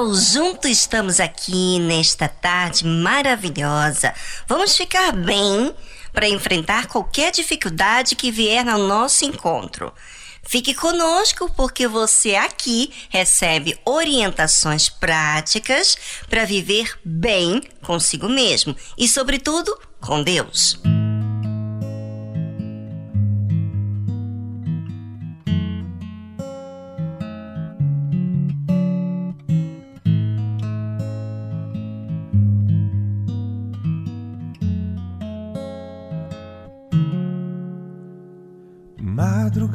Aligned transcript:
Pessoal, 0.00 0.14
juntos 0.14 0.70
estamos 0.70 1.20
aqui 1.20 1.78
nesta 1.78 2.26
tarde 2.28 2.86
maravilhosa. 2.86 4.14
Vamos 4.48 4.76
ficar 4.76 5.12
bem 5.12 5.74
para 6.12 6.28
enfrentar 6.28 6.86
qualquer 6.86 7.30
dificuldade 7.30 8.16
que 8.16 8.30
vier 8.30 8.66
ao 8.68 8.78
nosso 8.78 9.24
encontro. 9.24 9.92
Fique 10.42 10.74
conosco 10.74 11.50
porque 11.54 11.86
você 11.86 12.34
aqui 12.34 12.90
recebe 13.10 13.78
orientações 13.84 14.88
práticas 14.88 15.96
para 16.28 16.44
viver 16.44 16.98
bem 17.04 17.62
consigo 17.82 18.28
mesmo 18.28 18.74
e, 18.96 19.06
sobretudo, 19.06 19.78
com 20.00 20.22
Deus. 20.22 20.80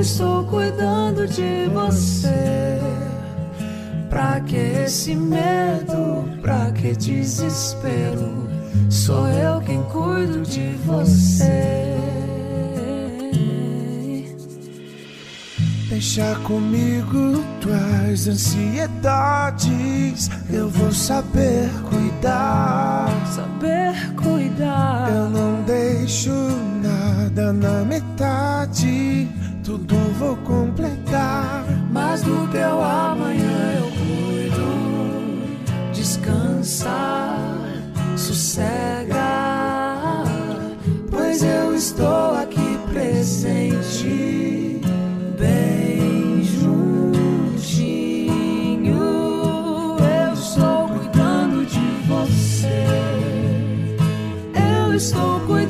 Estou 0.00 0.44
cuidando 0.44 1.28
de 1.28 1.68
você. 1.74 2.80
Pra 4.08 4.40
que 4.40 4.56
esse 4.56 5.14
medo? 5.14 6.26
Pra 6.40 6.70
que 6.72 6.96
desespero? 6.96 8.48
Sou 8.88 9.28
eu 9.28 9.60
quem 9.60 9.82
cuido 9.84 10.40
de 10.40 10.70
você. 10.86 11.94
Deixa 15.90 16.34
comigo 16.44 17.44
tuas 17.60 18.26
ansiedades. 18.26 19.20
Eu 20.48 20.70
vou 20.70 20.90
saber 20.92 21.68
cuidar. 21.90 22.19
Tudo 29.70 29.94
vou 30.18 30.36
completar. 30.38 31.64
Mas 31.92 32.22
do 32.22 32.48
teu 32.48 32.82
amanhã 32.82 33.74
eu 33.78 33.84
cuido. 34.00 34.66
Descansa, 35.92 37.36
sossega. 38.16 39.14
Pois 41.08 41.44
eu 41.44 41.72
estou 41.76 42.34
aqui 42.34 42.80
presente. 42.92 44.80
Bem 45.38 46.42
juntinho, 46.42 47.76
eu 50.00 50.32
estou 50.34 50.88
cuidando 50.88 51.64
de 51.64 51.78
você. 52.08 52.88
Eu 54.52 54.94
estou 54.94 55.38
cuidando 55.46 55.69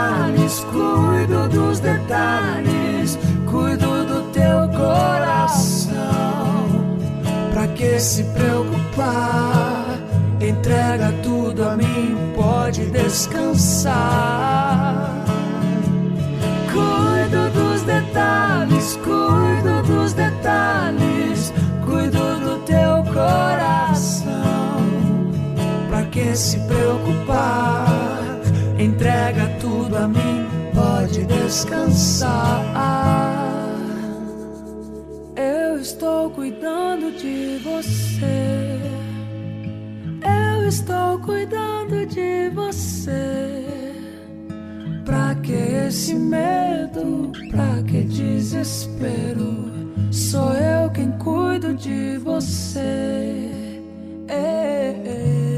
detalhes, 0.00 0.64
cuido 0.72 1.48
dos 1.48 1.80
detalhes, 1.80 3.18
cuido 3.50 4.04
do 4.06 4.22
teu 4.32 4.68
coração. 4.68 5.98
Pra 7.52 7.66
que 7.68 7.98
se 8.00 8.24
preocupar? 8.24 9.98
Entrega 10.40 11.12
tudo 11.22 11.68
a 11.68 11.76
mim, 11.76 12.16
pode 12.34 12.86
descansar. 12.86 13.94
Cuido 16.72 17.50
dos 17.50 17.82
detalhes, 17.82 18.98
cuido 19.04 19.82
dos 19.82 20.14
detalhes, 20.14 21.52
cuido 21.84 22.40
do 22.40 22.58
teu 22.64 23.04
coração. 23.12 24.30
Pra 25.88 26.02
que 26.04 26.34
se 26.34 26.58
preocupar? 26.60 27.89
Entrega 29.30 29.48
tudo 29.60 29.96
a 29.96 30.08
mim, 30.08 30.48
pode 30.74 31.24
descansar. 31.24 32.64
Eu 35.36 35.78
estou 35.78 36.30
cuidando 36.30 37.12
de 37.16 37.60
você. 37.62 38.80
Eu 40.26 40.66
estou 40.66 41.20
cuidando 41.20 42.04
de 42.06 42.50
você. 42.52 43.64
Pra 45.04 45.36
que 45.36 45.52
esse 45.52 46.16
medo? 46.16 47.30
Pra 47.52 47.84
que 47.86 48.02
desespero? 48.02 49.70
Sou 50.10 50.52
eu 50.54 50.90
quem 50.90 51.12
cuido 51.12 51.72
de 51.74 52.18
você. 52.18 53.48
Ei, 54.28 55.02
ei. 55.06 55.49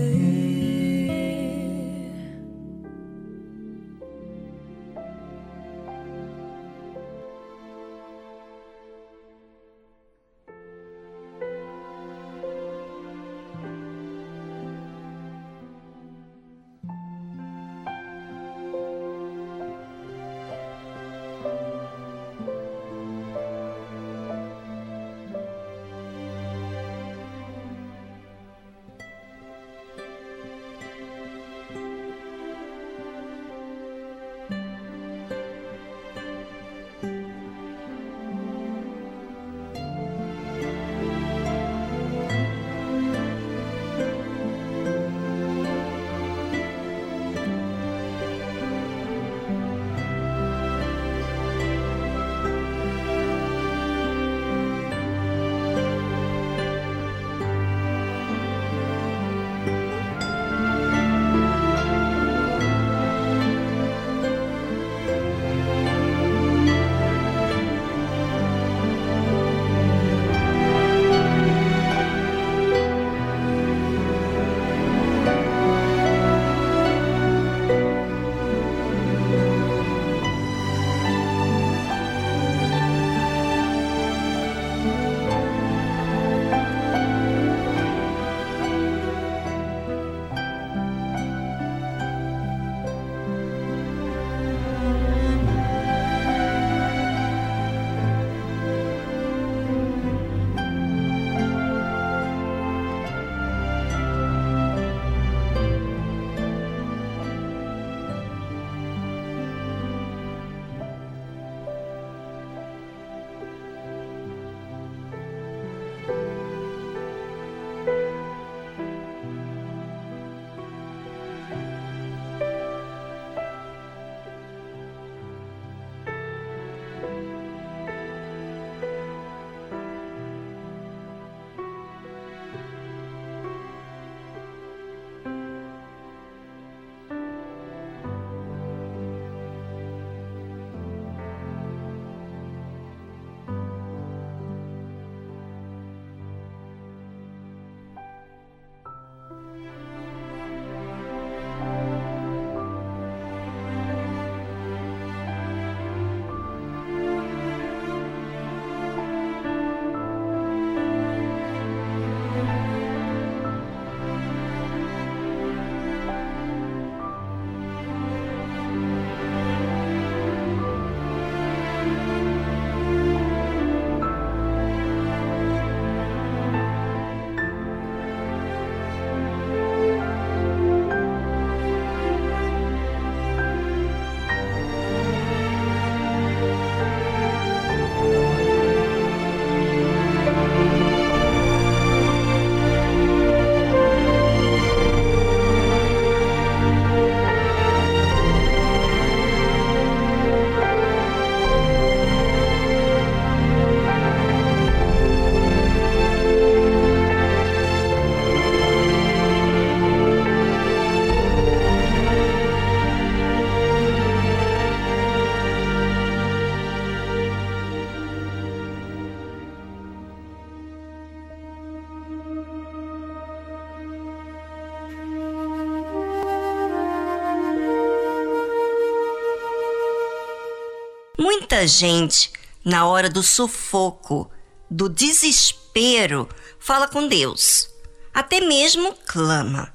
Muita 231.53 231.69
gente, 231.69 232.33
na 232.65 232.87
hora 232.87 233.11
do 233.11 233.23
sufoco, 233.23 234.31
do 234.71 234.89
desespero, 234.89 236.27
fala 236.59 236.89
com 236.89 237.07
Deus, 237.07 237.69
até 238.15 238.41
mesmo 238.41 238.95
clama. 239.07 239.71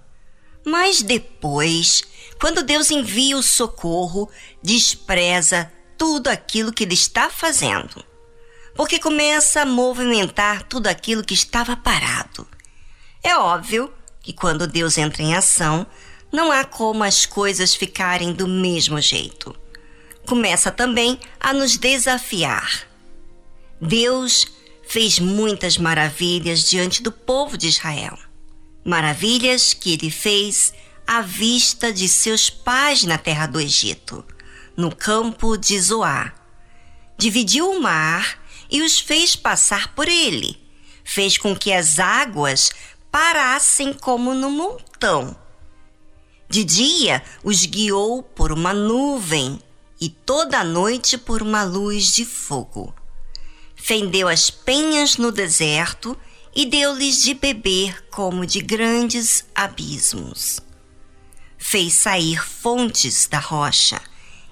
Mas 0.66 1.04
depois, 1.04 2.02
quando 2.42 2.64
Deus 2.64 2.90
envia 2.90 3.38
o 3.38 3.44
socorro, 3.44 4.28
despreza 4.64 5.72
tudo 5.96 6.30
aquilo 6.30 6.74
que 6.74 6.84
ele 6.84 6.96
está 6.96 7.30
fazendo, 7.30 8.04
porque 8.74 8.98
começa 8.98 9.62
a 9.62 9.66
movimentar 9.66 10.64
tudo 10.64 10.88
aquilo 10.88 11.24
que 11.24 11.36
estava 11.36 11.78
parado. 11.78 12.48
É 13.22 13.38
óbvio 13.38 13.94
que 14.24 14.34
quando 14.34 14.66
Deus 14.66 14.98
entra 14.98 15.22
em 15.22 15.36
ação, 15.36 15.86
não 16.32 16.52
há 16.52 16.66
como 16.66 17.04
as 17.04 17.28
coisas 17.28 17.76
ficarem 17.76 18.34
do 18.34 18.48
mesmo 18.48 19.00
jeito. 19.00 19.56
Começa 20.28 20.70
também 20.70 21.18
a 21.40 21.54
nos 21.54 21.78
desafiar. 21.78 22.86
Deus 23.80 24.46
fez 24.86 25.20
muitas 25.20 25.78
maravilhas 25.78 26.70
diante 26.70 27.02
do 27.02 27.14
povo 27.14 27.58
de 27.58 27.70
Israel. 27.70 28.20
Maravilhas 28.84 29.74
que 29.74 29.94
ele 29.94 30.12
fez 30.12 30.74
à 31.08 31.22
vista 31.22 31.94
de 31.94 32.10
seus 32.10 32.50
pais 32.50 33.06
na 33.06 33.18
terra 33.18 33.48
do 33.48 33.58
Egito, 33.58 34.26
no 34.76 34.94
campo 34.94 35.56
de 35.56 35.80
Zoá. 35.80 36.34
Dividiu 37.18 37.72
o 37.72 37.82
mar 37.82 38.38
e 38.70 38.82
os 38.82 39.00
fez 39.00 39.34
passar 39.34 39.96
por 39.96 40.10
ele. 40.10 40.62
Fez 41.06 41.38
com 41.38 41.56
que 41.56 41.72
as 41.72 42.00
águas 42.00 42.70
parassem 43.10 43.94
como 43.94 44.34
no 44.34 44.52
montão. 44.52 45.34
De 46.50 46.66
dia 46.66 47.24
os 47.46 47.66
guiou 47.66 48.22
por 48.22 48.52
uma 48.52 48.74
nuvem 48.74 49.62
e 50.00 50.10
toda 50.10 50.60
a 50.60 50.63
noite 50.63 51.18
por 51.18 51.42
uma 51.42 51.63
luz 51.63 52.13
de 52.13 52.25
fogo. 52.25 52.94
Fendeu 53.75 54.27
as 54.27 54.50
penhas 54.50 55.18
no 55.18 55.32
deserto 55.32 56.18
e 56.56 56.66
deu-lhes 56.66 57.22
de 57.22 57.34
beber 57.34 58.04
como 58.10 58.46
de 58.46 58.60
grandes 58.62 59.46
abismos. 59.54 60.60
Fez 61.58 61.94
sair 61.94 62.44
fontes 62.44 63.27
da 63.27 63.39
rocha 63.39 64.01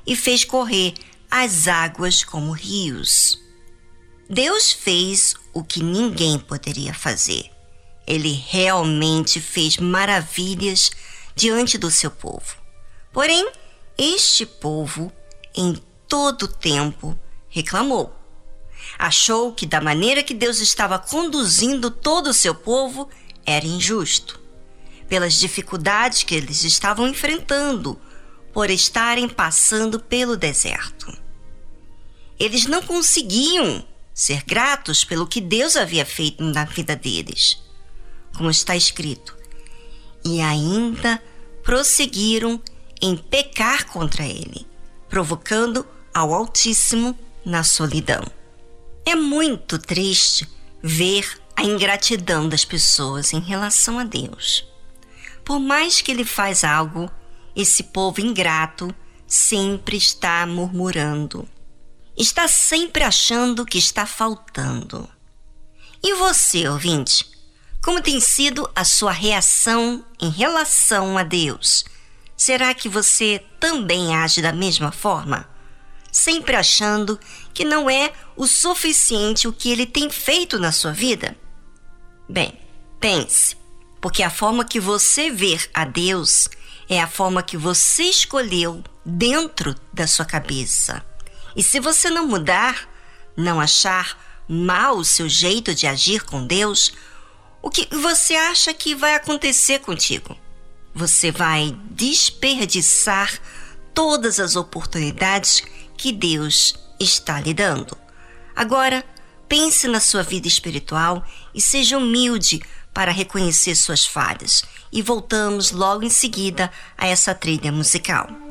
e 0.06 0.16
fez 0.16 0.46
correr 0.46 0.94
as 1.30 1.68
águas 1.68 2.24
como 2.24 2.52
rios. 2.52 3.40
Deus 4.30 4.72
fez 4.72 5.36
o 5.54 5.64
que 5.64 5.84
ninguém 5.84 6.40
poderia 6.40 6.94
fazer. 6.94 7.52
Ele 8.08 8.32
realmente 8.48 9.42
fez 9.42 9.78
maravilhas 9.78 10.92
diante 11.36 11.78
do 11.78 11.90
seu 11.90 12.12
povo. 12.12 12.56
Porém, 13.12 13.50
este 13.98 14.46
povo, 14.46 15.12
em 15.56 15.82
todo 16.08 16.48
tempo, 16.48 17.18
reclamou 17.50 18.14
achou 18.98 19.52
que 19.54 19.66
da 19.66 19.82
maneira 19.82 20.24
que 20.24 20.34
Deus 20.34 20.60
estava 20.60 21.00
conduzindo 21.00 21.90
todo 21.90 22.28
o 22.28 22.34
seu 22.34 22.54
povo 22.54 23.10
era 23.46 23.66
injusto, 23.66 24.40
pelas 25.08 25.34
dificuldades 25.34 26.24
que 26.24 26.36
eles 26.36 26.64
estavam 26.64 27.08
enfrentando 27.08 28.00
por 28.54 28.70
estarem 28.70 29.28
passando 29.28 30.00
pelo 30.00 30.38
deserto. 30.38 31.12
Eles 32.40 32.66
não 32.66 32.82
conseguiam 32.82 33.86
ser 34.14 34.44
gratos 34.44 35.04
pelo 35.04 35.28
que 35.28 35.42
Deus 35.42 35.76
havia 35.76 36.06
feito 36.06 36.44
na 36.44 36.64
vida 36.64 36.96
deles. 36.96 37.62
Como 38.38 38.50
está 38.50 38.76
escrito, 38.76 39.36
e 40.24 40.42
ainda 40.42 41.22
prosseguiram 41.64 42.62
em 43.02 43.16
pecar 43.16 43.86
contra 43.88 44.26
ele, 44.26 44.66
provocando 45.10 45.86
ao 46.14 46.34
Altíssimo 46.34 47.18
na 47.46 47.64
solidão. 47.64 48.24
É 49.06 49.16
muito 49.16 49.78
triste 49.78 50.50
ver 50.82 51.40
a 51.56 51.64
ingratidão 51.64 52.50
das 52.50 52.66
pessoas 52.66 53.34
em 53.34 53.40
relação 53.40 54.00
a 54.00 54.04
Deus. 54.04 54.68
Por 55.44 55.60
mais 55.60 56.02
que 56.02 56.12
ele 56.12 56.26
faz 56.26 56.64
algo, 56.64 57.10
esse 57.56 57.84
povo 57.84 58.20
ingrato 58.20 58.94
sempre 59.28 59.98
está 59.98 60.46
murmurando. 60.46 61.48
Está 62.18 62.48
sempre 62.48 63.04
achando 63.04 63.66
que 63.66 63.78
está 63.78 64.06
faltando. 64.06 65.08
E 66.04 66.14
você, 66.16 66.68
ouvinte, 66.68 67.30
como 67.84 68.02
tem 68.02 68.20
sido 68.20 68.70
a 68.76 68.84
sua 68.84 69.12
reação 69.12 70.04
em 70.20 70.30
relação 70.30 71.18
a 71.18 71.24
Deus? 71.24 71.86
Será 72.36 72.74
que 72.74 72.90
você 72.90 73.44
também 73.60 74.16
age 74.16 74.42
da 74.42 74.52
mesma 74.52 74.92
forma? 74.92 75.48
sempre 76.16 76.56
achando 76.56 77.20
que 77.54 77.66
não 77.66 77.90
é 77.90 78.14
o 78.38 78.48
suficiente 78.48 79.50
o 79.50 79.54
que 79.54 79.70
ele 79.70 79.86
tem 79.86 80.10
feito 80.10 80.58
na 80.58 80.72
sua 80.72 80.94
vida? 80.94 81.38
Bem, 82.28 82.58
pense, 83.02 83.58
porque 84.00 84.24
a 84.24 84.30
forma 84.30 84.64
que 84.64 84.80
você 84.80 85.30
vê 85.30 85.60
a 85.74 85.84
Deus 85.84 86.50
é 86.90 87.02
a 87.02 87.08
forma 87.08 87.44
que 87.44 87.58
você 87.58 88.04
escolheu 88.04 88.82
dentro 89.06 89.76
da 89.92 90.08
sua 90.08 90.24
cabeça. 90.24 91.06
E 91.54 91.62
se 91.62 91.82
você 91.82 92.10
não 92.10 92.26
mudar, 92.26 92.88
não 93.36 93.60
achar 93.60 94.18
mal 94.48 94.98
o 94.98 95.06
seu 95.06 95.28
jeito 95.28 95.76
de 95.76 95.86
agir 95.86 96.24
com 96.24 96.48
Deus, 96.48 96.94
o 97.62 97.70
que 97.70 97.90
você 97.94 98.36
acha 98.36 98.74
que 98.74 98.96
vai 98.96 99.16
acontecer 99.16 99.80
contigo? 99.80 100.38
Você 100.96 101.30
vai 101.30 101.78
desperdiçar 101.92 103.38
todas 103.94 104.40
as 104.40 104.56
oportunidades 104.56 105.62
que 105.98 106.14
Deus 106.14 106.74
está 106.98 107.42
lhe 107.42 107.54
dando. 107.54 107.98
Agora, 108.56 109.04
pense 109.50 109.90
na 109.90 110.00
sua 110.00 110.24
vida 110.24 110.48
espiritual 110.48 111.22
e 111.54 111.60
seja 111.60 111.98
humilde 111.98 112.62
para 112.94 113.12
reconhecer 113.12 113.76
suas 113.76 114.06
falhas. 114.06 114.64
E 114.90 115.02
voltamos 115.02 115.72
logo 115.72 116.04
em 116.04 116.10
seguida 116.10 116.72
a 116.98 117.06
essa 117.06 117.36
trilha 117.36 117.74
musical. 117.74 118.45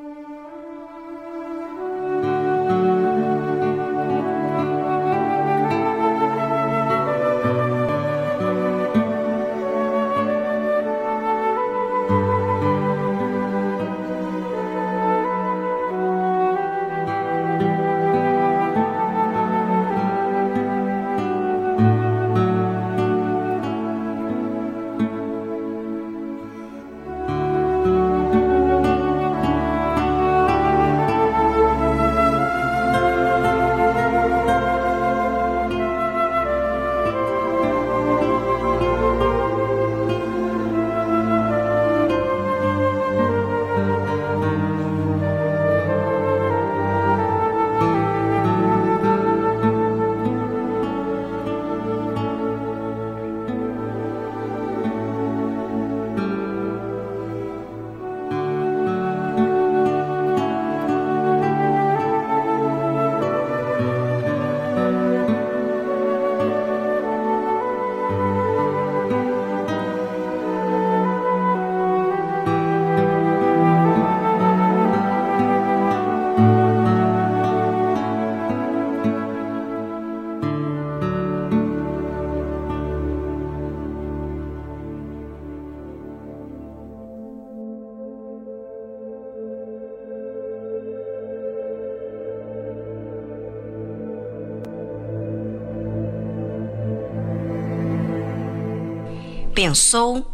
Pensou? 99.64 100.30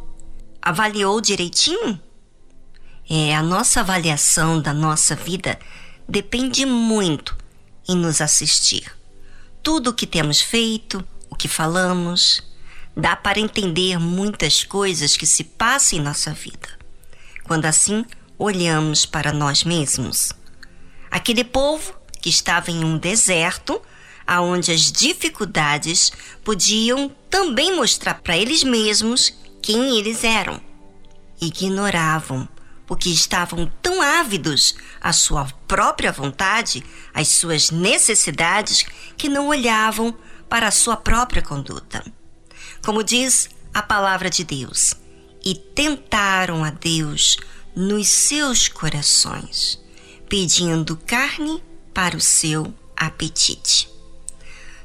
Avaliou 0.61 1.21
direitinho? 1.21 2.01
É, 3.09 3.33
a 3.33 3.41
nossa 3.41 3.79
avaliação 3.79 4.61
da 4.61 4.75
nossa 4.75 5.15
vida 5.15 5.57
depende 6.09 6.67
muito 6.67 7.39
em 7.89 7.95
nos 7.95 8.21
assistir. 8.21 8.93
Tudo 9.63 9.91
o 9.91 9.95
que 9.95 10.05
temos 10.05 10.41
feito, 10.41 11.07
o 11.31 11.37
que 11.37 11.47
falamos, 11.47 12.43
dá 12.97 13.15
para 13.15 13.39
entender 13.39 14.01
muitas 14.01 14.65
coisas 14.65 15.17
que 15.17 15.27
se 15.27 15.45
passam 15.45 16.01
em 16.01 16.03
nossa 16.03 16.33
vida. 16.33 16.69
Quando 17.45 17.67
assim 17.67 18.05
olhamos 18.37 19.07
para 19.07 19.33
nós 19.33 19.63
mesmos. 19.63 20.33
Aquele 21.09 21.45
povo 21.45 21.95
que 22.21 22.31
estava 22.31 22.73
em 22.73 22.85
um 22.85 22.99
deserto, 22.99 23.81
aonde 24.31 24.71
as 24.71 24.93
dificuldades 24.93 26.13
podiam 26.45 27.11
também 27.29 27.75
mostrar 27.75 28.15
para 28.23 28.39
eles 28.39 28.63
mesmos 28.63 29.35
quem 29.61 29.99
eles 29.99 30.23
eram. 30.23 30.61
Ignoravam, 31.41 32.49
porque 32.87 33.09
estavam 33.09 33.69
tão 33.83 34.01
ávidos 34.01 34.77
à 35.01 35.13
sua 35.13 35.47
própria 35.67 36.13
vontade, 36.13 36.85
às 37.13 37.27
suas 37.27 37.73
necessidades, 37.73 38.87
que 39.17 39.29
não 39.29 39.49
olhavam 39.49 40.17
para 40.49 40.69
a 40.69 40.71
sua 40.71 40.97
própria 40.97 41.43
conduta. 41.43 42.01
Como 42.85 43.03
diz 43.03 43.51
a 43.75 43.83
palavra 43.83 44.31
de 44.31 44.45
Deus, 44.45 44.95
e 45.45 45.57
tentaram 45.57 46.63
a 46.63 46.71
Deus 46.71 47.37
nos 47.75 48.07
seus 48.07 48.69
corações, 48.69 49.81
pedindo 50.29 50.97
carne 50.97 51.61
para 51.93 52.17
o 52.17 52.21
seu 52.21 52.73
apetite. 52.97 53.90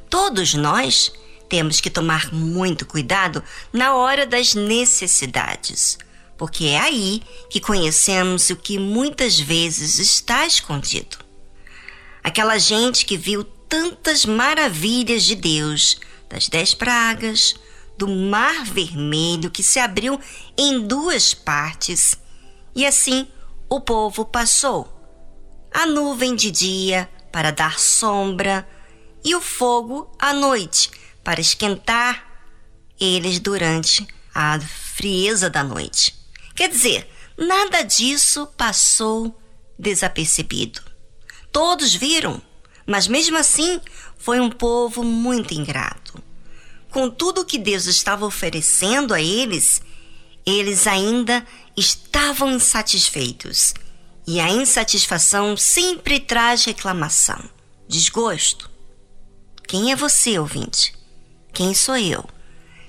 Todos 0.09 0.53
nós 0.53 1.11
temos 1.49 1.79
que 1.79 1.89
tomar 1.89 2.33
muito 2.33 2.85
cuidado 2.85 3.43
na 3.71 3.95
hora 3.95 4.25
das 4.25 4.55
necessidades, 4.55 5.97
porque 6.37 6.65
é 6.65 6.79
aí 6.79 7.21
que 7.49 7.59
conhecemos 7.59 8.49
o 8.49 8.55
que 8.55 8.77
muitas 8.77 9.39
vezes 9.39 9.99
está 9.99 10.45
escondido. 10.45 11.17
Aquela 12.23 12.57
gente 12.57 13.05
que 13.05 13.17
viu 13.17 13.43
tantas 13.43 14.25
maravilhas 14.25 15.23
de 15.23 15.35
Deus, 15.35 15.97
das 16.29 16.49
dez 16.49 16.73
pragas, 16.73 17.55
do 17.97 18.07
mar 18.07 18.65
vermelho 18.65 19.51
que 19.51 19.63
se 19.63 19.79
abriu 19.79 20.19
em 20.57 20.81
duas 20.81 21.33
partes, 21.33 22.15
e 22.75 22.85
assim 22.85 23.27
o 23.69 23.79
povo 23.79 24.25
passou. 24.25 24.91
A 25.73 25.85
nuvem 25.85 26.35
de 26.35 26.51
dia 26.51 27.09
para 27.31 27.51
dar 27.51 27.79
sombra, 27.79 28.67
e 29.25 29.33
o 29.33 29.41
fogo 29.41 30.09
à 30.19 30.31
noite 30.31 30.91
para 31.23 31.41
esquentar 31.41 32.23
eles 32.99 33.39
durante 33.39 34.07
a 34.33 34.59
frieza 34.59 35.49
da 35.49 35.63
noite. 35.63 36.15
Quer 36.53 36.69
dizer, 36.69 37.09
nada 37.35 37.81
disso 37.81 38.45
passou 38.55 39.37
desapercebido. 39.77 40.79
Todos 41.51 41.95
viram, 41.95 42.41
mas 42.85 43.07
mesmo 43.07 43.37
assim 43.37 43.81
foi 44.17 44.39
um 44.39 44.49
povo 44.49 45.03
muito 45.03 45.53
ingrato. 45.53 46.23
Com 46.91 47.09
tudo 47.09 47.43
que 47.43 47.57
Deus 47.57 47.87
estava 47.87 48.25
oferecendo 48.25 49.13
a 49.13 49.21
eles, 49.21 49.81
eles 50.45 50.85
ainda 50.85 51.45
estavam 51.75 52.51
insatisfeitos. 52.51 53.73
E 54.27 54.39
a 54.39 54.49
insatisfação 54.49 55.57
sempre 55.57 56.19
traz 56.19 56.63
reclamação, 56.63 57.43
desgosto. 57.87 58.74
Quem 59.67 59.91
é 59.91 59.95
você, 59.95 60.37
ouvinte? 60.37 60.93
Quem 61.53 61.73
sou 61.73 61.97
eu? 61.97 62.23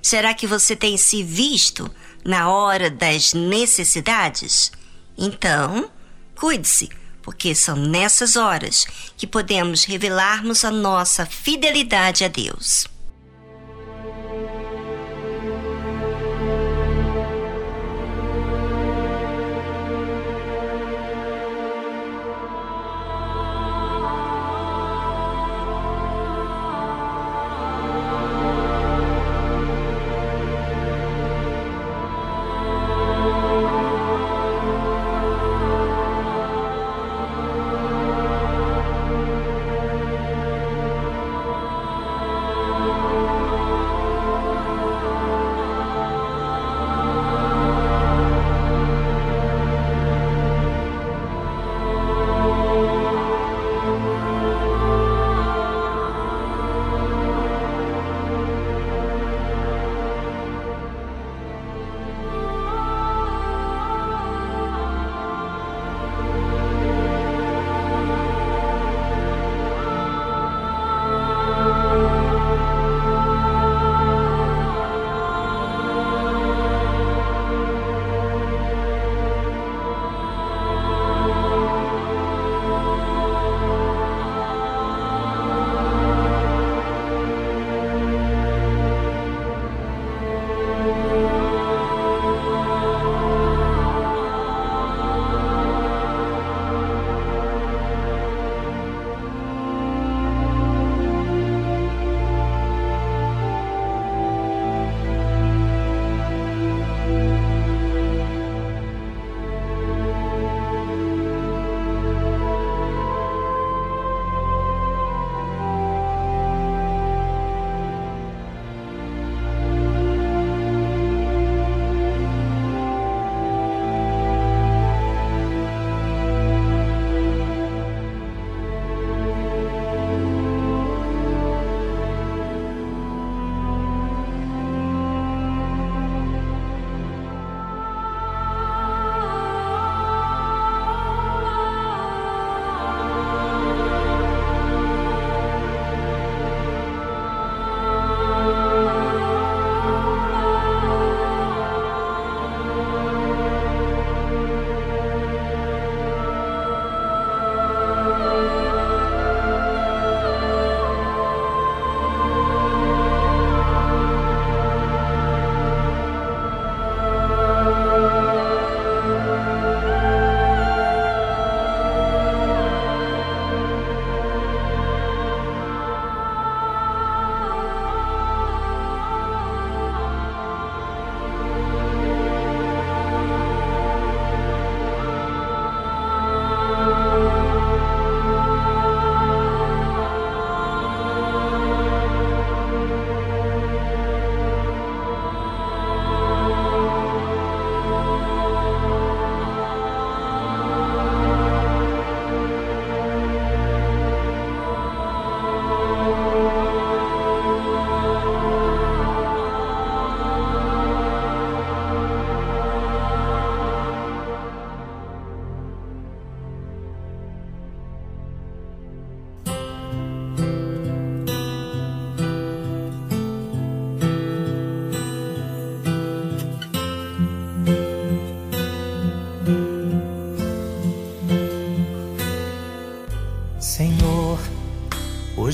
Será 0.02 0.34
que 0.34 0.46
você 0.46 0.76
tem 0.76 0.96
se 0.96 1.22
visto 1.22 1.90
na 2.24 2.48
hora 2.48 2.90
das 2.90 3.32
necessidades? 3.32 4.70
Então, 5.16 5.90
cuide-se, 6.36 6.90
porque 7.22 7.54
são 7.54 7.76
nessas 7.76 8.36
horas 8.36 8.86
que 9.16 9.26
podemos 9.26 9.84
revelarmos 9.84 10.64
a 10.64 10.70
nossa 10.70 11.24
fidelidade 11.24 12.24
a 12.24 12.28
Deus. 12.28 12.86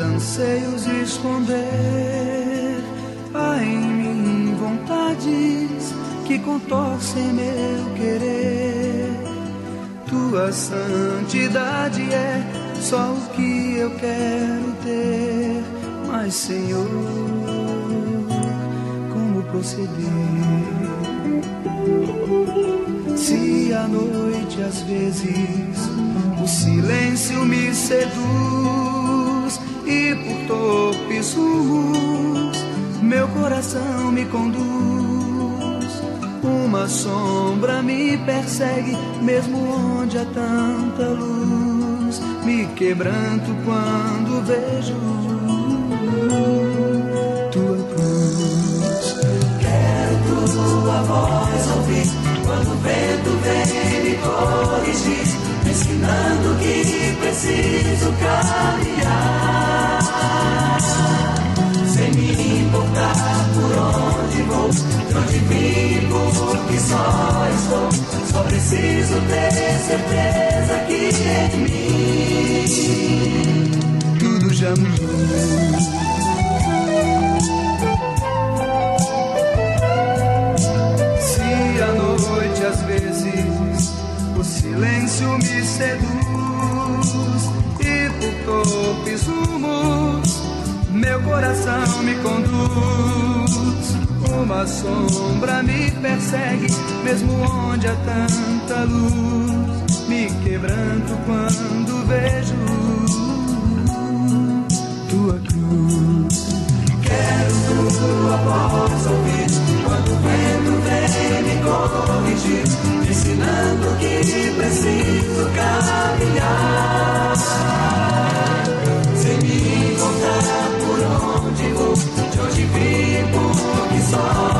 Anseios 0.00 0.86
esconder. 0.86 1.58
Há 3.34 3.62
em 3.62 3.78
mim 3.78 4.54
vontades 4.54 5.94
que 6.26 6.38
contorcem 6.38 7.32
meu 7.32 7.94
querer. 7.94 9.10
Tua 10.08 10.52
santidade 10.52 12.02
é 12.12 12.42
só 12.80 13.12
o 13.12 13.30
que 13.34 13.76
eu 13.76 13.90
quero 13.96 14.72
ter. 14.82 15.62
Mas, 16.06 16.34
Senhor, 16.34 16.88
como 19.12 19.42
proceder? 19.44 19.88
Se 23.16 23.72
à 23.74 23.86
noite 23.86 24.62
às 24.62 24.80
vezes 24.82 25.76
o 26.42 26.46
silêncio 26.46 27.44
me 27.44 27.74
seduz 27.74 28.77
coração 33.40 34.12
me 34.12 34.24
conduz. 34.26 34.58
Uma 36.42 36.88
sombra 36.88 37.82
me 37.82 38.16
persegue, 38.18 38.96
mesmo 39.22 39.58
onde 40.00 40.18
há 40.18 40.24
tanta 40.24 41.08
luz. 41.08 42.20
Me 42.44 42.66
quebranto 42.74 43.54
quando 43.64 44.44
vejo 44.44 44.94
tua 47.52 47.76
cruz. 47.94 49.16
Quero 49.60 50.16
tua 50.52 51.02
voz 51.02 51.70
ouvir 51.76 52.06
quando 52.44 52.72
o 52.72 52.78
vento 52.78 53.30
vem 53.42 54.02
me 54.04 54.14
corrigir 54.18 55.48
ensinando 55.68 56.56
que 56.60 57.16
preciso 57.20 58.12
caminhar. 58.20 58.57
Porque 66.68 66.80
só 66.80 67.48
estou. 67.54 67.88
Só 68.30 68.42
preciso 68.44 69.14
ter 69.22 69.52
certeza 69.86 70.78
que 70.86 71.08
em 71.24 71.56
mim 71.64 72.64
tudo 74.18 74.52
já 74.52 74.70
mudou. 74.70 75.08
Se 81.20 81.82
a 81.82 81.92
noite 81.94 82.64
às 82.64 82.82
vezes 82.82 83.94
o 84.38 84.44
silêncio 84.44 85.38
me 85.38 85.62
seduz 85.64 87.08
e 87.80 88.10
por 88.20 88.34
torpes 88.44 89.22
rumos 89.26 90.42
meu 90.90 91.20
coração 91.22 92.02
me 92.02 92.14
conduz. 92.16 93.17
Uma 94.40 94.66
sombra 94.66 95.62
me 95.62 95.90
persegue, 95.90 96.68
mesmo 97.04 97.32
onde 97.42 97.88
há 97.88 97.94
tanta 97.96 98.84
luz. 98.84 100.06
Me 100.08 100.30
quebranto 100.42 101.18
quando 101.26 102.06
vejo 102.06 102.54
tua 105.10 105.34
cruz. 105.40 106.46
Quero 107.02 107.88
tua 107.98 108.36
voz 108.36 109.06
ouvir 109.06 109.50
quando 109.84 110.08
o 110.12 110.16
vento 110.22 110.72
vem 110.84 111.42
me 111.42 111.56
corrigir, 111.62 112.64
ensinando 113.08 113.86
que 113.98 114.14
preciso 114.56 115.42
caminhar. 115.54 117.34
Sem 119.16 119.36
me 119.38 119.56
importar 119.92 120.68
por 120.80 120.98
onde 121.44 121.66
vou, 121.74 121.94
de 121.94 122.38
onde 122.40 122.62
vivo, 122.62 123.07
que 124.10 124.57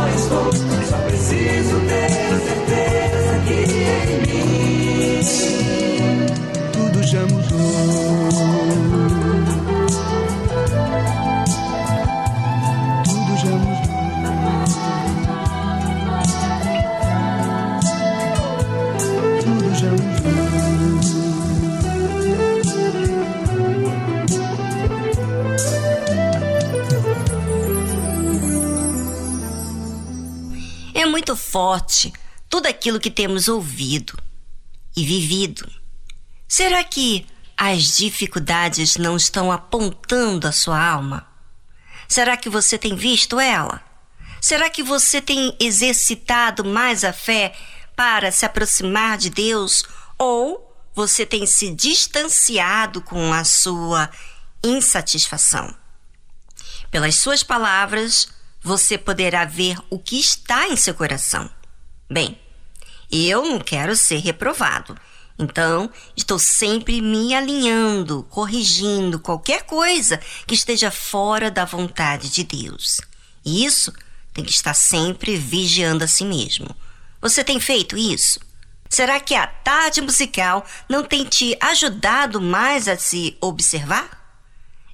tudo 32.49 32.66
aquilo 32.66 33.01
que 33.01 33.11
temos 33.11 33.49
ouvido 33.49 34.19
e 34.97 35.05
vivido. 35.05 35.71
Será 36.47 36.83
que 36.83 37.27
as 37.57 37.97
dificuldades 37.97 38.97
não 38.97 39.16
estão 39.16 39.53
apontando 39.53 40.47
a 40.47 40.53
sua 40.53 40.81
alma? 40.81 41.27
Será 42.09 42.37
que 42.37 42.49
você 42.49 42.79
tem 42.79 42.97
visto 42.97 43.39
ela? 43.39 43.83
Será 44.41 44.71
que 44.71 44.83
você 44.83 45.21
tem 45.21 45.57
exercitado 45.61 46.64
mais 46.64 47.05
a 47.05 47.12
fé 47.12 47.55
para 47.95 48.31
se 48.31 48.47
aproximar 48.47 49.19
de 49.19 49.29
Deus? 49.29 49.85
Ou 50.16 50.64
você 50.95 51.27
tem 51.27 51.47
se 51.47 51.75
distanciado 51.75 53.03
com 53.03 53.33
a 53.33 53.45
sua 53.45 54.09
insatisfação? 54.64 55.75
Pelas 56.91 57.16
suas 57.16 57.43
palavras, 57.43 58.29
você 58.62 58.97
poderá 58.97 59.45
ver 59.45 59.79
o 59.91 59.99
que 59.99 60.19
está 60.19 60.69
em 60.69 60.77
seu 60.77 60.95
coração. 60.95 61.51
Bem, 62.11 62.40
eu 63.12 63.44
não 63.44 63.59
quero 63.59 63.94
ser 63.94 64.18
reprovado, 64.18 64.98
então 65.38 65.90
estou 66.16 66.38
sempre 66.38 67.02
me 67.02 67.34
alinhando, 67.34 68.22
corrigindo 68.30 69.18
qualquer 69.18 69.64
coisa 69.64 70.18
que 70.46 70.54
esteja 70.54 70.90
fora 70.90 71.50
da 71.50 71.66
vontade 71.66 72.30
de 72.30 72.44
Deus. 72.44 73.00
E 73.44 73.64
isso 73.64 73.92
tem 74.32 74.42
que 74.42 74.50
estar 74.50 74.72
sempre 74.72 75.36
vigiando 75.36 76.02
a 76.02 76.09
si 76.09 76.24
mesmo. 76.24 76.74
Você 77.20 77.44
tem 77.44 77.61
feito 77.61 77.96
isso? 77.96 78.40
Será 78.88 79.20
que 79.20 79.34
a 79.34 79.46
tarde 79.46 80.00
musical 80.00 80.64
não 80.88 81.04
tem 81.04 81.24
te 81.24 81.56
ajudado 81.61 82.40
mais 82.40 82.88
a 82.88 82.96
se 82.96 83.36
observar? 83.38 84.09